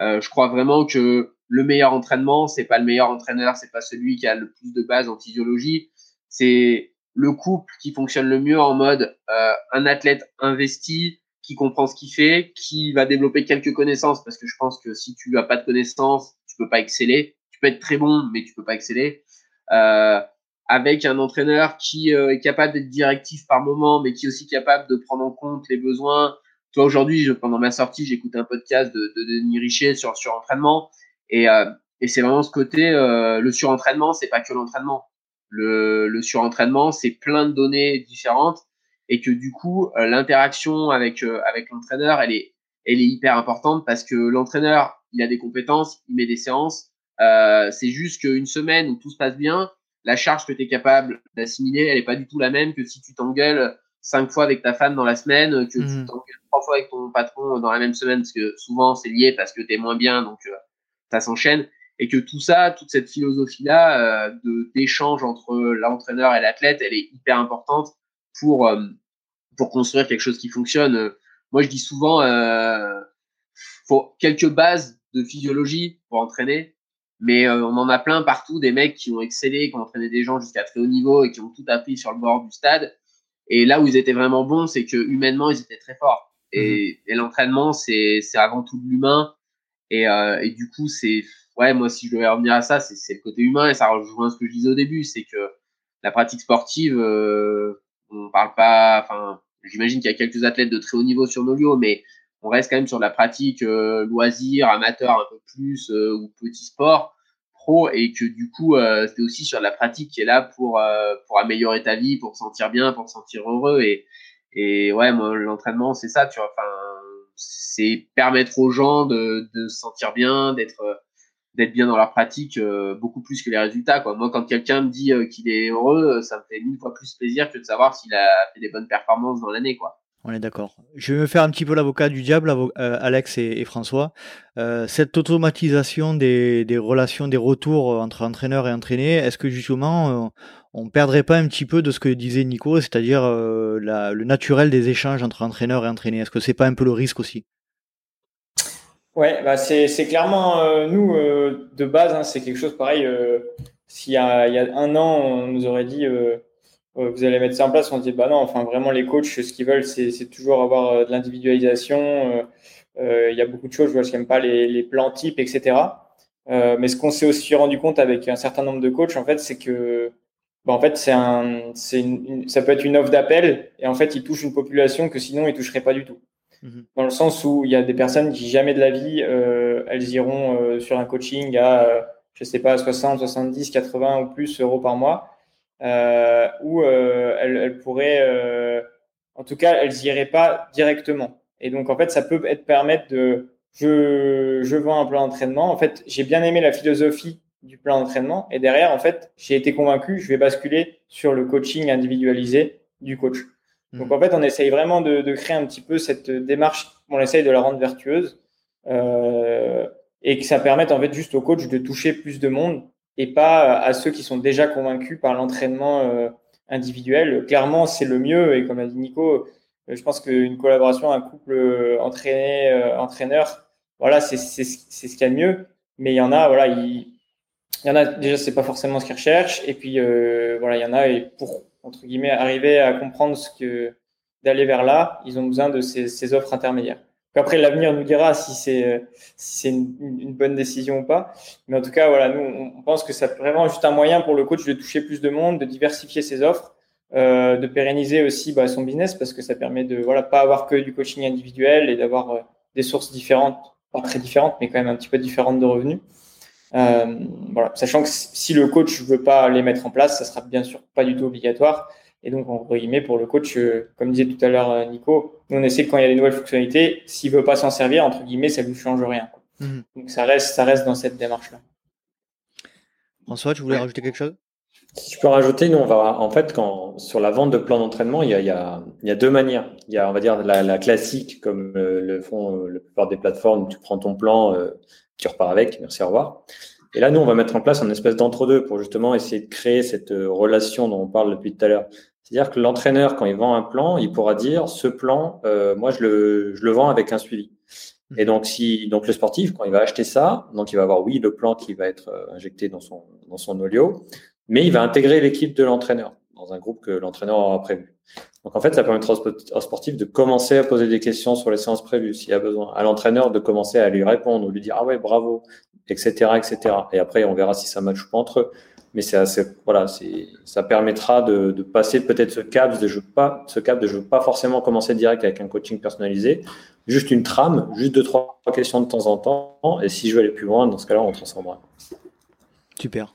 [0.00, 3.80] Euh, je crois vraiment que le meilleur entraînement, c'est pas le meilleur entraîneur, c'est pas
[3.80, 5.90] celui qui a le plus de base en physiologie,
[6.28, 11.88] c'est le couple qui fonctionne le mieux en mode euh, un athlète investi qui comprend
[11.88, 15.36] ce qu'il fait, qui va développer quelques connaissances parce que je pense que si tu
[15.36, 17.36] as pas de connaissances, tu peux pas exceller.
[17.50, 19.24] Tu peux être très bon, mais tu peux pas exceller.
[19.72, 20.20] Euh,
[20.68, 24.46] avec un entraîneur qui euh, est capable d'être directif par moment, mais qui est aussi
[24.46, 26.36] capable de prendre en compte les besoins.
[26.72, 30.90] Toi aujourd'hui, pendant ma sortie, j'écoute un podcast de, de Denis Richer sur sur entraînement
[31.30, 31.64] et, euh,
[32.00, 35.04] et c'est vraiment ce côté, euh, le surentraînement, c'est pas que l'entraînement.
[35.50, 38.60] Le, le surentraînement, c'est plein de données différentes
[39.08, 43.84] et que du coup, euh, l'interaction avec, avec l'entraîneur, elle est, elle est hyper importante
[43.86, 46.90] parce que l'entraîneur, il a des compétences, il met des séances.
[47.20, 49.70] Euh, c'est juste qu'une semaine où tout se passe bien,
[50.04, 52.84] la charge que tu es capable d'assimiler, elle est pas du tout la même que
[52.84, 56.06] si tu t'engueules cinq fois avec ta femme dans la semaine, que tu mmh.
[56.06, 59.32] t'engueules trois fois avec ton patron dans la même semaine, parce que souvent c'est lié
[59.32, 60.38] parce que tu es moins bien, donc
[61.10, 61.66] ça s'enchaîne
[61.98, 66.94] et que tout ça, toute cette philosophie-là euh, de d'échange entre l'entraîneur et l'athlète, elle
[66.94, 67.88] est hyper importante
[68.40, 68.86] pour euh,
[69.56, 71.12] pour construire quelque chose qui fonctionne.
[71.50, 73.00] Moi, je dis souvent, euh,
[73.86, 76.76] faut quelques bases de physiologie pour entraîner,
[77.20, 80.22] Mais on en a plein partout, des mecs qui ont excellé, qui ont entraîné des
[80.22, 82.96] gens jusqu'à très haut niveau et qui ont tout appris sur le bord du stade.
[83.48, 86.34] Et là où ils étaient vraiment bons, c'est que humainement, ils étaient très forts.
[86.52, 87.12] Et, mhm.
[87.12, 89.34] et l'entraînement, c'est avant tout de l'humain.
[89.90, 91.24] Et, euh, et, du coup, c'est
[91.58, 94.30] ouais, moi, si je devais revenir à ça, c'est le côté humain et ça rejoint
[94.30, 95.50] ce que je disais au début, c'est que
[96.02, 100.78] la pratique sportive, euh, on parle pas, enfin, j'imagine qu'il y a quelques athlètes de
[100.78, 102.02] très haut niveau sur nos lieux, mais
[102.42, 106.32] on reste quand même sur la pratique euh, loisir, amateur un peu plus euh, ou
[106.40, 107.14] petit sport
[107.52, 110.78] pro et que du coup euh, c'est aussi sur la pratique qui est là pour
[110.78, 114.06] euh, pour améliorer ta vie, pour te sentir bien, pour te sentir heureux et
[114.52, 116.68] et ouais, moi l'entraînement c'est ça, tu vois, enfin
[117.34, 121.02] c'est permettre aux gens de de se sentir bien, d'être
[121.58, 123.98] d'être bien dans leur pratique euh, beaucoup plus que les résultats.
[124.00, 124.14] Quoi.
[124.14, 127.14] Moi, quand quelqu'un me dit euh, qu'il est heureux, ça me fait mille fois plus
[127.14, 129.76] plaisir que de savoir s'il a fait des bonnes performances dans l'année.
[130.22, 130.76] On est d'accord.
[130.94, 134.12] Je vais me faire un petit peu l'avocat du diable, euh, Alex et, François.
[134.86, 140.32] cette automatisation des, des, relations, des retours entre entraîneurs et entraînés, est-ce que justement
[140.74, 144.88] on perdrait pas un petit peu de ce que disait Nico, c'est-à-dire le naturel des
[144.88, 146.18] échanges entre entraîneurs et entraînés?
[146.18, 147.46] Est-ce que c'est pas un peu le risque aussi?
[149.18, 153.04] Ouais, bah c'est, clairement euh, nous euh, de base, hein, c'est quelque chose pareil.
[153.04, 153.40] Euh,
[153.88, 156.06] s'il y a, il y a un an, on nous aurait dit
[156.94, 159.52] vous allez mettre ça en place, on dit bah non, enfin vraiment les coachs, ce
[159.52, 162.46] qu'ils veulent, c'est, toujours avoir de l'individualisation.
[163.00, 165.40] il y a beaucoup de choses, je vois, je n'aime pas les, les plans types,
[165.40, 165.76] etc.
[166.46, 169.38] mais ce qu'on s'est aussi rendu compte avec un certain nombre de coachs, en fait,
[169.40, 170.12] c'est que
[170.64, 173.94] bah, en fait, c'est un, c'est une, ça peut être une offre d'appel et en
[173.94, 176.20] fait, ils touchent une population que sinon ils toucheraient pas du tout.
[176.62, 176.86] Mhm.
[176.96, 179.84] Dans le sens où il y a des personnes qui jamais de la vie, euh,
[179.88, 182.02] elles iront euh, sur un coaching à, euh,
[182.34, 185.30] je sais pas, 60, 70, 80 ou plus euros par mois,
[186.62, 188.82] où elles, pourraient,
[189.34, 191.40] en tout cas, elles iraient pas directement.
[191.60, 195.70] Et donc, en fait, ça peut être permettre de, je, je vends un plan d'entraînement.
[195.72, 198.48] En fait, j'ai bien aimé la philosophie du plan d'entraînement.
[198.50, 203.16] Et derrière, en fait, j'ai été convaincu, je vais basculer sur le coaching individualisé du
[203.16, 203.38] coach.
[203.92, 207.18] Donc en fait, on essaye vraiment de, de, créer un petit peu cette démarche, on
[207.20, 208.38] essaye de la rendre vertueuse
[208.86, 209.86] euh,
[210.22, 212.82] et que ça permette en fait juste au coach de toucher plus de monde
[213.16, 216.28] et pas à ceux qui sont déjà convaincus par l'entraînement euh,
[216.68, 217.46] individuel.
[217.46, 219.46] Clairement, c'est le mieux et comme a dit Nico,
[219.88, 223.64] euh, je pense qu'une collaboration, un couple euh, entraîné, euh, entraîneur,
[223.98, 225.66] voilà, c'est c'est ce qu'il y a de mieux.
[225.98, 227.08] Mais il y en a, voilà, il,
[227.84, 229.62] il y en a déjà, c'est pas forcément ce qu'ils recherchent.
[229.66, 229.98] Et puis
[230.60, 233.94] voilà, il y en a et pour entre guillemets, arriver à comprendre ce que
[234.42, 236.98] d'aller vers là, ils ont besoin de ces, offres intermédiaires.
[237.34, 238.52] Après, l'avenir nous dira si
[239.36, 241.32] c'est une, bonne décision ou pas.
[241.68, 244.34] Mais en tout cas, voilà, nous, on pense que c'est vraiment juste un moyen pour
[244.34, 246.74] le coach de toucher plus de monde, de diversifier ses offres,
[247.14, 250.66] euh, de pérenniser aussi bah, son business parce que ça permet de voilà pas avoir
[250.66, 252.40] que du coaching individuel et d'avoir euh,
[252.74, 253.58] des sources différentes,
[253.92, 256.00] pas très différentes, mais quand même un petit peu différentes de revenus.
[256.74, 257.18] Euh,
[257.52, 260.62] voilà, sachant que si le coach veut pas les mettre en place, ça sera bien
[260.64, 261.88] sûr pas du tout obligatoire.
[262.22, 265.36] Et donc, entre guillemets, pour le coach, euh, comme disait tout à l'heure euh, Nico,
[265.48, 267.70] nous on essaie que quand il y a des nouvelles fonctionnalités, s'il veut pas s'en
[267.70, 269.28] servir, entre guillemets, ça lui change rien.
[269.60, 269.84] Mhm.
[269.96, 271.60] Donc ça reste, ça reste dans cette démarche-là.
[273.24, 274.34] François, tu voulais rajouter quelque chose?
[274.94, 277.78] Si je peux rajouter, nous, on va, en fait, quand, sur la vente de plans
[277.78, 279.70] d'entraînement, il y a, il y, a, il y a deux manières.
[279.86, 283.16] Il y a, on va dire, la, la classique, comme le font la plupart des
[283.16, 284.56] plateformes, tu prends ton plan,
[285.18, 286.42] tu repars avec, merci, au revoir.
[286.94, 289.48] Et là, nous, on va mettre en place un espèce d'entre-deux pour justement essayer de
[289.48, 291.86] créer cette euh, relation dont on parle depuis tout à l'heure.
[292.22, 295.90] C'est-à-dire que l'entraîneur, quand il vend un plan, il pourra dire ce plan, euh, moi,
[295.90, 297.50] je le, je le vends avec un suivi.
[298.16, 301.02] Et donc, si donc le sportif, quand il va acheter ça, donc il va avoir
[301.02, 304.06] oui le plan qui va être euh, injecté dans son dans son olio,
[304.48, 307.94] mais il va intégrer l'équipe de l'entraîneur dans un groupe que l'entraîneur aura prévu.
[308.44, 311.56] Donc en fait, ça permettra au sportif de commencer à poser des questions sur les
[311.56, 314.60] séances prévues s'il y a besoin, à l'entraîneur de commencer à lui répondre ou lui
[314.60, 315.42] dire ah ouais bravo,
[315.88, 316.58] etc., etc.
[316.92, 318.50] Et après, on verra si ça matche ou pas entre eux.
[318.94, 319.18] Mais c'est
[319.64, 323.80] voilà, c'est ça permettra de, de passer peut-être ce cap de je pas ce cap
[323.80, 326.42] de je veux pas forcément commencer direct avec un coaching personnalisé,
[326.86, 329.58] juste une trame, juste deux trois questions de temps en temps.
[329.82, 331.60] Et si je veux aller plus loin, dans ce cas-là, on transformera.
[332.80, 333.14] Super.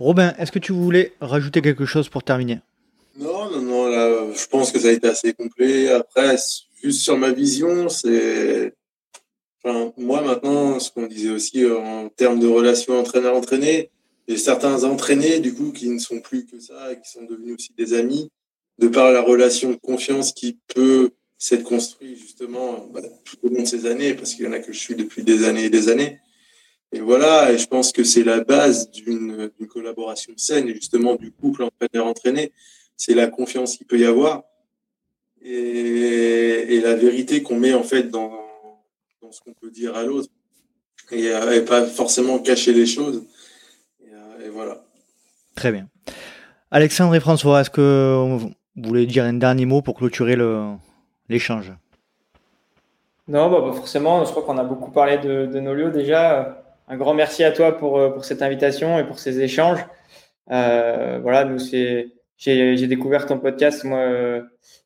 [0.00, 2.60] Robin, est-ce que tu voulais rajouter quelque chose pour terminer?
[3.18, 3.61] Non, non,
[4.08, 5.88] Là, je pense que ça a été assez complet.
[5.90, 6.36] Après,
[6.82, 8.74] juste sur ma vision, c'est
[9.96, 13.90] moi, maintenant, ce qu'on disait aussi euh, en termes de relation entraîneur-entraîné,
[14.28, 17.54] a certains entraînés, du coup, qui ne sont plus que ça, et qui sont devenus
[17.54, 18.30] aussi des amis,
[18.78, 23.62] de par la relation de confiance qui peut s'être construite justement bah, tout au long
[23.62, 25.70] de ces années, parce qu'il y en a que je suis depuis des années et
[25.70, 26.18] des années.
[26.92, 31.30] Et voilà, et je pense que c'est la base d'une collaboration saine, et justement du
[31.30, 32.52] couple entraîneur-entraîné,
[33.04, 34.44] c'est la confiance qu'il peut y avoir,
[35.42, 38.30] et, et la vérité qu'on met en fait dans,
[39.32, 40.28] ce qu'on peut dire à l'autre
[41.10, 43.24] et, euh, et, pas forcément cacher les choses.
[44.44, 44.84] et voilà.
[45.56, 45.88] Très bien.
[46.70, 50.36] Alexandre et François, est-ce que vous voulez dire un dernier mot pour clôturer
[51.28, 51.72] l'échange?
[53.26, 56.62] Non, bah, bah, forcément, je crois qu'on a beaucoup parlé de, de Nolio déjà.
[56.86, 59.84] Un grand merci à toi pour, pour cette invitation et pour ces échanges.
[60.52, 62.12] Euh, voilà, nous, c'est,
[62.42, 64.42] j'ai, découvert ton podcast, moi, euh,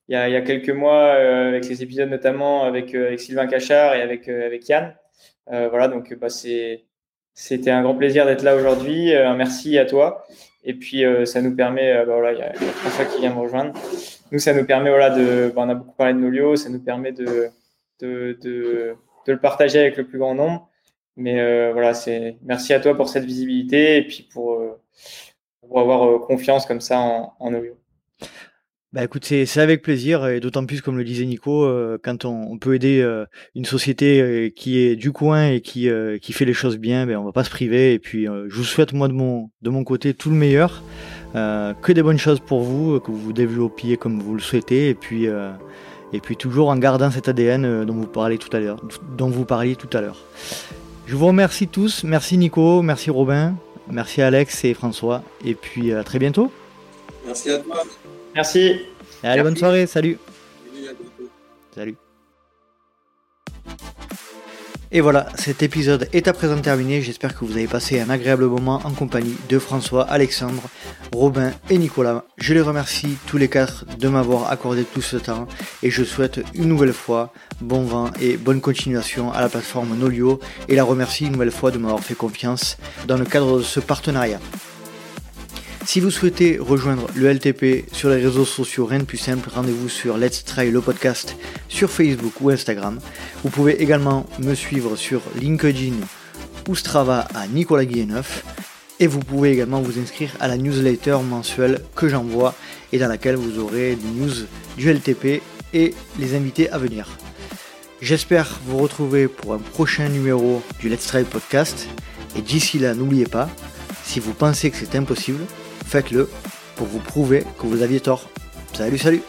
[0.09, 4.03] il, y a, quelques mois, euh, avec les épisodes notamment avec, avec Sylvain Cachard et
[4.03, 4.29] avec,
[4.69, 4.95] Yann.
[5.47, 9.15] voilà, donc bah, c'était un grand plaisir d'être là aujourd'hui.
[9.15, 10.27] un merci à toi.
[10.65, 13.73] Et puis, ça nous permet, bah, voilà, il y, a, François qui vient me rejoindre.
[14.33, 16.83] Nous, ça nous permet, voilà, de, bah, on a beaucoup parlé de Nolio, ça nous
[16.83, 17.49] permet de,
[18.01, 18.97] de, de,
[19.27, 20.69] le partager avec le plus grand nombre.
[21.17, 21.93] Mais voilà,
[22.43, 24.61] merci à toi pour cette visibilité et puis pour,
[25.69, 27.51] pour avoir euh, confiance comme ça en, en
[28.93, 32.57] bah écoute, c'est avec plaisir, et d'autant plus, comme le disait Nico, euh, quand on,
[32.57, 35.91] peut aider euh, une société qui est du coin et qui,
[36.23, 37.93] qui fait les choses bien, ben on va pas se priver.
[37.93, 40.83] Et puis, je vous souhaite, moi, de mon, de mon côté, tout le meilleur.
[41.35, 44.89] que des bonnes choses pour vous, que vous vous développiez comme vous le souhaitez.
[44.89, 48.81] Et puis, et puis toujours en gardant cet ADN dont vous parliez tout à l'heure.
[49.19, 50.25] Dont vous parliez tout à l'heure.
[51.07, 52.03] Je vous remercie tous.
[52.03, 53.57] Merci Nico, merci Robin.
[53.91, 55.23] Merci Alex et François.
[55.45, 56.53] Et puis à très bientôt.
[57.25, 57.83] Merci à toi.
[58.35, 58.81] Merci.
[59.23, 59.87] Allez, bonne soirée.
[59.87, 60.19] Salut.
[61.75, 61.97] Salut.
[64.97, 67.03] Et voilà, cet épisode est à présent terminé.
[67.03, 70.63] J'espère que vous avez passé un agréable moment en compagnie de François, Alexandre,
[71.13, 72.25] Robin et Nicolas.
[72.39, 75.49] Je les remercie tous les quatre de m'avoir accordé tout ce temps
[75.83, 80.41] et je souhaite une nouvelle fois bon vent et bonne continuation à la plateforme Nolio
[80.67, 83.81] et la remercie une nouvelle fois de m'avoir fait confiance dans le cadre de ce
[83.81, 84.41] partenariat.
[85.87, 89.89] Si vous souhaitez rejoindre le LTP sur les réseaux sociaux, rien de plus simple, rendez-vous
[89.89, 91.37] sur Let's Try le podcast
[91.69, 92.99] sur Facebook ou Instagram.
[93.45, 95.95] Vous pouvez également me suivre sur LinkedIn
[96.69, 98.45] ou Strava à Nicolas Guilleneuf.
[98.99, 102.57] Et vous pouvez également vous inscrire à la newsletter mensuelle que j'envoie
[102.93, 104.35] et dans laquelle vous aurez des news
[104.77, 105.41] du LTP
[105.73, 107.07] et les invités à venir.
[108.03, 111.87] J'espère vous retrouver pour un prochain numéro du Let's Try podcast.
[112.37, 113.49] Et d'ici là, n'oubliez pas,
[114.03, 115.45] si vous pensez que c'est impossible,
[115.87, 116.29] faites-le
[116.77, 118.29] pour vous prouver que vous aviez tort.
[118.75, 119.23] Salut, salut